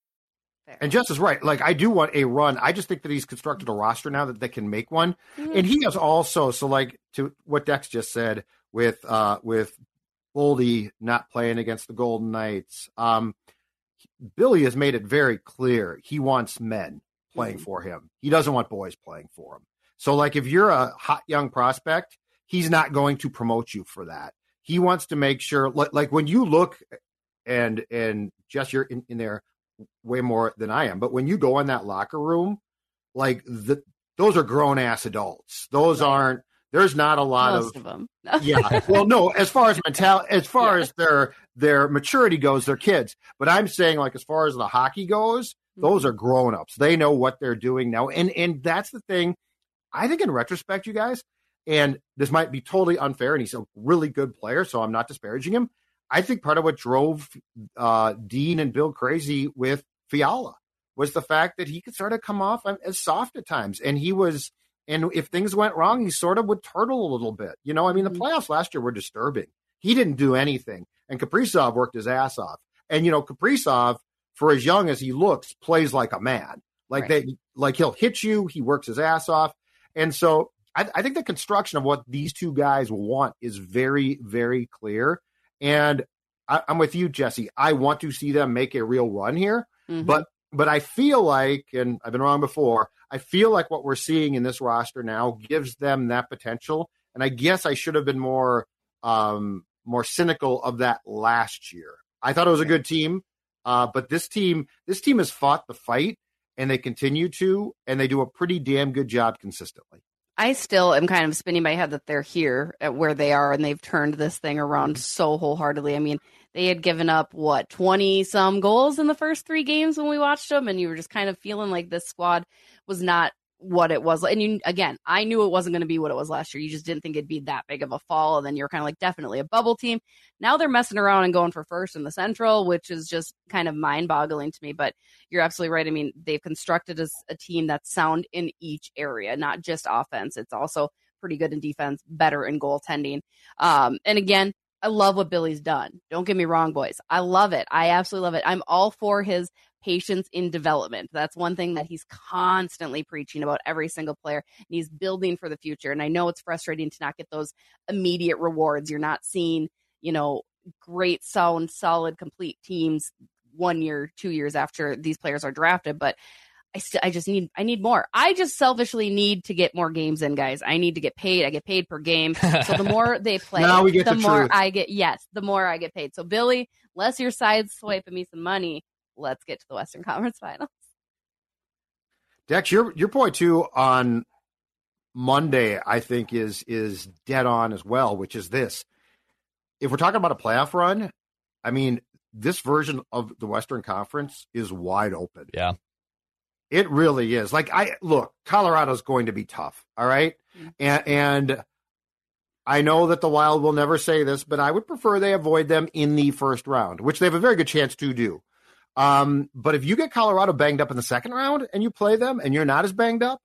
And 0.79 0.91
Jess 0.91 1.09
is 1.09 1.19
right. 1.19 1.43
Like 1.43 1.61
I 1.61 1.73
do 1.73 1.89
want 1.89 2.15
a 2.15 2.25
run. 2.25 2.57
I 2.57 2.71
just 2.71 2.87
think 2.87 3.01
that 3.03 3.11
he's 3.11 3.25
constructed 3.25 3.69
a 3.69 3.73
roster 3.73 4.09
now 4.09 4.25
that 4.25 4.39
they 4.39 4.49
can 4.49 4.69
make 4.69 4.91
one. 4.91 5.15
Mm-hmm. 5.37 5.57
And 5.57 5.65
he 5.67 5.83
has 5.83 5.95
also 5.95 6.51
so 6.51 6.67
like 6.67 6.99
to 7.13 7.33
what 7.45 7.65
Dex 7.65 7.87
just 7.87 8.13
said 8.13 8.45
with 8.71 9.03
uh 9.05 9.39
with 9.43 9.77
Boldy 10.35 10.91
not 10.99 11.29
playing 11.29 11.57
against 11.57 11.87
the 11.87 11.93
Golden 11.93 12.31
Knights. 12.31 12.89
Um 12.97 13.35
Billy 14.35 14.63
has 14.63 14.75
made 14.75 14.95
it 14.95 15.03
very 15.03 15.37
clear 15.37 15.99
he 16.03 16.19
wants 16.19 16.59
men 16.59 17.01
playing 17.33 17.55
mm-hmm. 17.55 17.63
for 17.63 17.81
him. 17.81 18.09
He 18.21 18.29
doesn't 18.29 18.53
want 18.53 18.69
boys 18.69 18.95
playing 18.95 19.29
for 19.35 19.55
him. 19.55 19.61
So 19.97 20.15
like 20.15 20.35
if 20.35 20.47
you're 20.47 20.69
a 20.69 20.93
hot 20.97 21.23
young 21.27 21.49
prospect, 21.49 22.17
he's 22.45 22.69
not 22.69 22.93
going 22.93 23.17
to 23.17 23.29
promote 23.29 23.73
you 23.73 23.83
for 23.83 24.05
that. 24.05 24.33
He 24.61 24.79
wants 24.79 25.07
to 25.07 25.15
make 25.15 25.41
sure 25.41 25.69
like, 25.69 25.93
like 25.93 26.11
when 26.11 26.27
you 26.27 26.45
look 26.45 26.79
and 27.45 27.85
and 27.89 28.31
Jess 28.49 28.73
you're 28.73 28.83
in, 28.83 29.03
in 29.09 29.17
there 29.17 29.43
way 30.03 30.21
more 30.21 30.53
than 30.57 30.69
I 30.69 30.85
am. 30.85 30.99
But 30.99 31.13
when 31.13 31.27
you 31.27 31.37
go 31.37 31.59
in 31.59 31.67
that 31.67 31.85
locker 31.85 32.19
room, 32.19 32.57
like 33.13 33.43
the 33.45 33.83
those 34.17 34.37
are 34.37 34.43
grown 34.43 34.77
ass 34.77 35.05
adults. 35.05 35.67
Those 35.71 36.01
right. 36.01 36.07
aren't. 36.07 36.41
There's 36.71 36.95
not 36.95 37.17
a 37.17 37.23
lot 37.23 37.53
Most 37.53 37.75
of, 37.75 37.85
of 37.85 37.91
them. 37.91 38.07
yeah. 38.41 38.79
Well, 38.87 39.05
no. 39.05 39.29
As 39.29 39.49
far 39.49 39.71
as 39.71 39.79
mental, 39.85 40.23
as 40.29 40.47
far 40.47 40.77
yeah. 40.77 40.83
as 40.83 40.93
their 40.97 41.33
their 41.55 41.87
maturity 41.89 42.37
goes, 42.37 42.65
they're 42.65 42.77
kids. 42.77 43.15
But 43.39 43.49
I'm 43.49 43.67
saying, 43.67 43.97
like, 43.97 44.15
as 44.15 44.23
far 44.23 44.47
as 44.47 44.55
the 44.55 44.67
hockey 44.67 45.05
goes, 45.05 45.51
mm-hmm. 45.51 45.81
those 45.81 46.05
are 46.05 46.13
grown 46.13 46.55
ups. 46.55 46.75
They 46.75 46.95
know 46.95 47.11
what 47.11 47.39
they're 47.41 47.55
doing 47.55 47.91
now, 47.91 48.07
and 48.09 48.29
and 48.31 48.63
that's 48.63 48.91
the 48.91 49.01
thing. 49.01 49.35
I 49.93 50.07
think 50.07 50.21
in 50.21 50.31
retrospect, 50.31 50.87
you 50.87 50.93
guys, 50.93 51.21
and 51.67 51.99
this 52.15 52.31
might 52.31 52.51
be 52.51 52.61
totally 52.61 52.97
unfair, 52.97 53.33
and 53.33 53.41
he's 53.41 53.53
a 53.53 53.65
really 53.75 54.09
good 54.09 54.35
player, 54.35 54.63
so 54.63 54.81
I'm 54.81 54.93
not 54.93 55.07
disparaging 55.07 55.53
him. 55.53 55.69
I 56.11 56.21
think 56.21 56.43
part 56.43 56.57
of 56.57 56.65
what 56.65 56.77
drove 56.77 57.29
uh, 57.77 58.13
Dean 58.13 58.59
and 58.59 58.73
Bill 58.73 58.91
crazy 58.91 59.47
with 59.55 59.83
Fiala 60.09 60.55
was 60.97 61.13
the 61.13 61.21
fact 61.21 61.57
that 61.57 61.69
he 61.69 61.81
could 61.81 61.95
sort 61.95 62.11
of 62.11 62.21
come 62.21 62.41
off 62.41 62.63
as 62.85 62.99
soft 62.99 63.37
at 63.37 63.47
times, 63.47 63.79
and 63.79 63.97
he 63.97 64.11
was. 64.11 64.51
And 64.87 65.11
if 65.13 65.27
things 65.27 65.55
went 65.55 65.75
wrong, 65.75 66.03
he 66.03 66.11
sort 66.11 66.37
of 66.37 66.47
would 66.47 66.63
turtle 66.63 67.09
a 67.09 67.13
little 67.13 67.31
bit. 67.31 67.55
You 67.63 67.73
know, 67.73 67.87
I 67.87 67.93
mean, 67.93 68.03
the 68.03 68.09
mm-hmm. 68.09 68.21
playoffs 68.21 68.49
last 68.49 68.73
year 68.73 68.81
were 68.81 68.91
disturbing. 68.91 69.45
He 69.79 69.93
didn't 69.95 70.17
do 70.17 70.35
anything, 70.35 70.85
and 71.07 71.19
Kaprizov 71.19 71.75
worked 71.75 71.95
his 71.95 72.07
ass 72.07 72.37
off. 72.37 72.59
And 72.89 73.05
you 73.05 73.11
know, 73.11 73.23
Kaprizov, 73.23 73.99
for 74.33 74.51
as 74.51 74.65
young 74.65 74.89
as 74.89 74.99
he 74.99 75.13
looks, 75.13 75.53
plays 75.61 75.93
like 75.93 76.11
a 76.13 76.19
man. 76.19 76.61
Like 76.89 77.03
right. 77.03 77.25
they, 77.25 77.35
like 77.55 77.77
he'll 77.77 77.93
hit 77.93 78.21
you. 78.21 78.47
He 78.47 78.61
works 78.61 78.87
his 78.87 78.99
ass 78.99 79.29
off, 79.29 79.53
and 79.95 80.13
so 80.13 80.51
I, 80.75 80.89
I 80.95 81.01
think 81.01 81.15
the 81.15 81.23
construction 81.23 81.77
of 81.77 81.83
what 81.83 82.03
these 82.07 82.33
two 82.33 82.53
guys 82.53 82.91
want 82.91 83.35
is 83.41 83.57
very, 83.57 84.19
very 84.21 84.67
clear. 84.67 85.21
And 85.61 86.03
I, 86.47 86.63
am 86.67 86.79
with 86.79 86.95
you, 86.95 87.07
Jesse. 87.07 87.49
I 87.55 87.73
want 87.73 88.01
to 88.01 88.11
see 88.11 88.31
them 88.31 88.53
make 88.53 88.75
a 88.75 88.83
real 88.83 89.09
run 89.09 89.37
here, 89.37 89.67
mm-hmm. 89.89 90.05
but 90.05 90.25
but 90.51 90.67
I 90.67 90.79
feel 90.79 91.23
like, 91.23 91.67
and 91.73 91.99
I've 92.03 92.11
been 92.11 92.21
wrong 92.21 92.41
before. 92.41 92.89
I 93.09 93.19
feel 93.19 93.51
like 93.51 93.69
what 93.69 93.85
we're 93.85 93.95
seeing 93.95 94.35
in 94.35 94.43
this 94.43 94.59
roster 94.59 95.03
now 95.03 95.37
gives 95.47 95.75
them 95.75 96.07
that 96.07 96.29
potential. 96.29 96.89
And 97.13 97.23
I 97.23 97.29
guess 97.29 97.65
I 97.65 97.73
should 97.73 97.95
have 97.95 98.05
been 98.05 98.19
more 98.19 98.67
um, 99.03 99.65
more 99.85 100.03
cynical 100.03 100.61
of 100.63 100.79
that 100.79 101.01
last 101.05 101.73
year. 101.73 101.95
I 102.21 102.33
thought 102.33 102.47
it 102.47 102.51
was 102.51 102.59
a 102.59 102.65
good 102.65 102.85
team, 102.85 103.21
uh, 103.65 103.87
but 103.93 104.09
this 104.09 104.27
team 104.27 104.67
this 104.87 105.01
team 105.01 105.19
has 105.19 105.31
fought 105.31 105.67
the 105.67 105.73
fight, 105.73 106.19
and 106.57 106.69
they 106.69 106.77
continue 106.77 107.29
to, 107.29 107.73
and 107.87 107.99
they 107.99 108.07
do 108.07 108.21
a 108.21 108.29
pretty 108.29 108.59
damn 108.59 108.91
good 108.91 109.07
job 109.07 109.39
consistently. 109.39 110.01
I 110.41 110.53
still 110.53 110.95
am 110.95 111.05
kind 111.05 111.25
of 111.25 111.35
spinning 111.35 111.61
my 111.61 111.75
head 111.75 111.91
that 111.91 112.07
they're 112.07 112.23
here 112.23 112.73
at 112.81 112.95
where 112.95 113.13
they 113.13 113.31
are 113.31 113.53
and 113.53 113.63
they've 113.63 113.79
turned 113.79 114.15
this 114.15 114.39
thing 114.39 114.57
around 114.57 114.95
mm-hmm. 114.95 115.01
so 115.01 115.37
wholeheartedly. 115.37 115.95
I 115.95 115.99
mean, 115.99 116.17
they 116.55 116.65
had 116.65 116.81
given 116.81 117.11
up 117.11 117.35
what 117.35 117.69
20 117.69 118.23
some 118.23 118.59
goals 118.59 118.97
in 118.97 119.05
the 119.05 119.13
first 119.13 119.45
3 119.45 119.63
games 119.63 119.99
when 119.99 120.09
we 120.09 120.17
watched 120.17 120.49
them 120.49 120.67
and 120.67 120.81
you 120.81 120.87
were 120.87 120.95
just 120.95 121.11
kind 121.11 121.29
of 121.29 121.37
feeling 121.37 121.69
like 121.69 121.91
this 121.91 122.07
squad 122.07 122.43
was 122.87 123.03
not 123.03 123.33
what 123.61 123.91
it 123.91 124.01
was. 124.01 124.23
And 124.23 124.41
you, 124.41 124.59
again, 124.65 124.97
I 125.05 125.23
knew 125.23 125.43
it 125.43 125.51
wasn't 125.51 125.73
going 125.73 125.81
to 125.81 125.87
be 125.87 125.99
what 125.99 126.11
it 126.11 126.15
was 126.15 126.29
last 126.29 126.53
year. 126.53 126.61
You 126.61 126.69
just 126.69 126.85
didn't 126.85 127.01
think 127.01 127.15
it'd 127.15 127.27
be 127.27 127.41
that 127.41 127.65
big 127.67 127.83
of 127.83 127.91
a 127.91 127.99
fall. 127.99 128.37
And 128.37 128.45
then 128.45 128.55
you're 128.55 128.67
kind 128.67 128.81
of 128.81 128.85
like, 128.85 128.97
definitely 128.99 129.39
a 129.39 129.43
bubble 129.43 129.75
team. 129.75 129.99
Now 130.39 130.57
they're 130.57 130.67
messing 130.67 130.97
around 130.97 131.25
and 131.25 131.33
going 131.33 131.51
for 131.51 131.63
first 131.65 131.95
in 131.95 132.03
the 132.03 132.11
Central, 132.11 132.65
which 132.65 132.89
is 132.89 133.07
just 133.07 133.33
kind 133.49 133.67
of 133.67 133.75
mind 133.75 134.07
boggling 134.07 134.51
to 134.51 134.59
me. 134.63 134.73
But 134.73 134.95
you're 135.29 135.43
absolutely 135.43 135.73
right. 135.73 135.87
I 135.87 135.91
mean, 135.91 136.11
they've 136.25 136.41
constructed 136.41 136.99
a, 136.99 137.07
a 137.29 137.37
team 137.37 137.67
that's 137.67 137.93
sound 137.93 138.27
in 138.33 138.51
each 138.59 138.91
area, 138.97 139.37
not 139.37 139.61
just 139.61 139.85
offense. 139.89 140.37
It's 140.37 140.53
also 140.53 140.89
pretty 141.19 141.37
good 141.37 141.53
in 141.53 141.59
defense, 141.59 142.01
better 142.07 142.45
in 142.45 142.59
goaltending. 142.59 143.21
Um, 143.59 143.99
and 144.05 144.17
again, 144.17 144.53
I 144.81 144.87
love 144.87 145.15
what 145.15 145.29
Billy's 145.29 145.61
done. 145.61 146.01
Don't 146.09 146.25
get 146.25 146.35
me 146.35 146.45
wrong, 146.45 146.73
boys. 146.73 146.99
I 147.07 147.19
love 147.19 147.53
it. 147.53 147.67
I 147.69 147.91
absolutely 147.91 148.25
love 148.25 148.33
it. 148.33 148.43
I'm 148.43 148.63
all 148.67 148.89
for 148.89 149.21
his 149.21 149.51
patience 149.81 150.27
in 150.31 150.49
development. 150.49 151.09
That's 151.11 151.35
one 151.35 151.55
thing 151.55 151.75
that 151.75 151.85
he's 151.85 152.05
constantly 152.05 153.03
preaching 153.03 153.43
about 153.43 153.61
every 153.65 153.87
single 153.87 154.15
player. 154.15 154.43
And 154.57 154.67
he's 154.69 154.89
building 154.89 155.37
for 155.37 155.49
the 155.49 155.57
future. 155.57 155.91
And 155.91 156.01
I 156.01 156.07
know 156.07 156.29
it's 156.29 156.41
frustrating 156.41 156.89
to 156.89 156.97
not 157.01 157.17
get 157.17 157.29
those 157.31 157.53
immediate 157.89 158.37
rewards. 158.37 158.89
You're 158.89 158.99
not 158.99 159.23
seeing, 159.23 159.69
you 160.01 160.11
know, 160.11 160.43
great, 160.79 161.23
sound, 161.23 161.71
solid, 161.71 162.17
complete 162.17 162.57
teams 162.63 163.11
one 163.55 163.81
year, 163.81 164.11
two 164.17 164.29
years 164.29 164.55
after 164.55 164.95
these 164.95 165.17
players 165.17 165.43
are 165.43 165.51
drafted. 165.51 165.99
But 165.99 166.15
I 166.73 166.79
st- 166.79 167.03
I 167.03 167.09
just 167.09 167.27
need 167.27 167.49
I 167.57 167.63
need 167.63 167.81
more. 167.81 168.07
I 168.13 168.33
just 168.33 168.57
selfishly 168.57 169.09
need 169.09 169.45
to 169.45 169.53
get 169.53 169.75
more 169.75 169.89
games 169.89 170.21
in, 170.21 170.35
guys. 170.35 170.61
I 170.65 170.77
need 170.77 170.95
to 170.95 171.01
get 171.01 171.15
paid. 171.15 171.45
I 171.45 171.49
get 171.49 171.65
paid 171.65 171.89
per 171.89 171.99
game. 171.99 172.33
So 172.35 172.77
the 172.77 172.85
more 172.85 173.19
they 173.19 173.39
play, 173.39 173.61
now 173.61 173.83
we 173.83 173.91
get 173.91 174.05
the, 174.05 174.15
the 174.15 174.21
more. 174.21 174.47
I 174.49 174.69
get. 174.69 174.89
Yes, 174.89 175.25
the 175.33 175.41
more 175.41 175.65
I 175.65 175.77
get 175.77 175.93
paid. 175.93 176.15
So 176.15 176.23
Billy, 176.23 176.69
less 176.95 177.19
you're 177.19 177.31
side 177.31 177.69
swiping 177.69 178.13
me 178.13 178.25
some 178.31 178.41
money, 178.41 178.83
let's 179.21 179.43
get 179.43 179.59
to 179.59 179.65
the 179.69 179.75
Western 179.75 180.03
Conference 180.03 180.37
Finals. 180.39 180.69
Dex, 182.47 182.71
your 182.71 182.91
your 182.95 183.07
point 183.07 183.35
too 183.35 183.65
on 183.73 184.25
Monday, 185.13 185.79
I 185.85 185.99
think 185.99 186.33
is 186.33 186.63
is 186.63 187.05
dead 187.25 187.45
on 187.45 187.73
as 187.73 187.85
well, 187.85 188.17
which 188.17 188.35
is 188.35 188.49
this. 188.49 188.85
If 189.79 189.89
we're 189.91 189.97
talking 189.97 190.17
about 190.17 190.31
a 190.31 190.35
playoff 190.35 190.73
run, 190.73 191.11
I 191.63 191.71
mean, 191.71 192.01
this 192.33 192.59
version 192.59 193.01
of 193.11 193.33
the 193.39 193.47
Western 193.47 193.81
Conference 193.81 194.47
is 194.53 194.71
wide 194.71 195.13
open. 195.13 195.47
Yeah. 195.53 195.73
It 196.69 196.89
really 196.89 197.35
is. 197.35 197.51
Like 197.51 197.73
I 197.73 197.95
look, 198.01 198.33
Colorado's 198.45 199.01
going 199.01 199.25
to 199.25 199.33
be 199.33 199.45
tough. 199.45 199.85
All 199.97 200.07
right? 200.07 200.35
Mm-hmm. 200.57 200.69
And 200.79 201.07
and 201.07 201.63
I 202.65 202.81
know 202.81 203.07
that 203.07 203.21
the 203.21 203.29
Wild 203.29 203.63
will 203.63 203.73
never 203.73 203.97
say 203.97 204.23
this, 204.23 204.43
but 204.43 204.59
I 204.59 204.71
would 204.71 204.87
prefer 204.87 205.19
they 205.19 205.33
avoid 205.33 205.67
them 205.67 205.89
in 205.93 206.15
the 206.15 206.31
first 206.31 206.67
round, 206.67 207.01
which 207.01 207.19
they 207.19 207.25
have 207.25 207.33
a 207.33 207.39
very 207.39 207.55
good 207.55 207.67
chance 207.67 207.95
to 207.95 208.13
do. 208.13 208.41
Um, 208.95 209.49
but 209.55 209.75
if 209.75 209.85
you 209.85 209.95
get 209.95 210.11
Colorado 210.11 210.53
banged 210.53 210.81
up 210.81 210.91
in 210.91 210.97
the 210.97 211.03
second 211.03 211.31
round 211.31 211.67
and 211.73 211.81
you 211.81 211.91
play 211.91 212.17
them 212.17 212.41
and 212.43 212.53
you're 212.53 212.65
not 212.65 212.85
as 212.85 212.91
banged 212.91 213.23
up, 213.23 213.39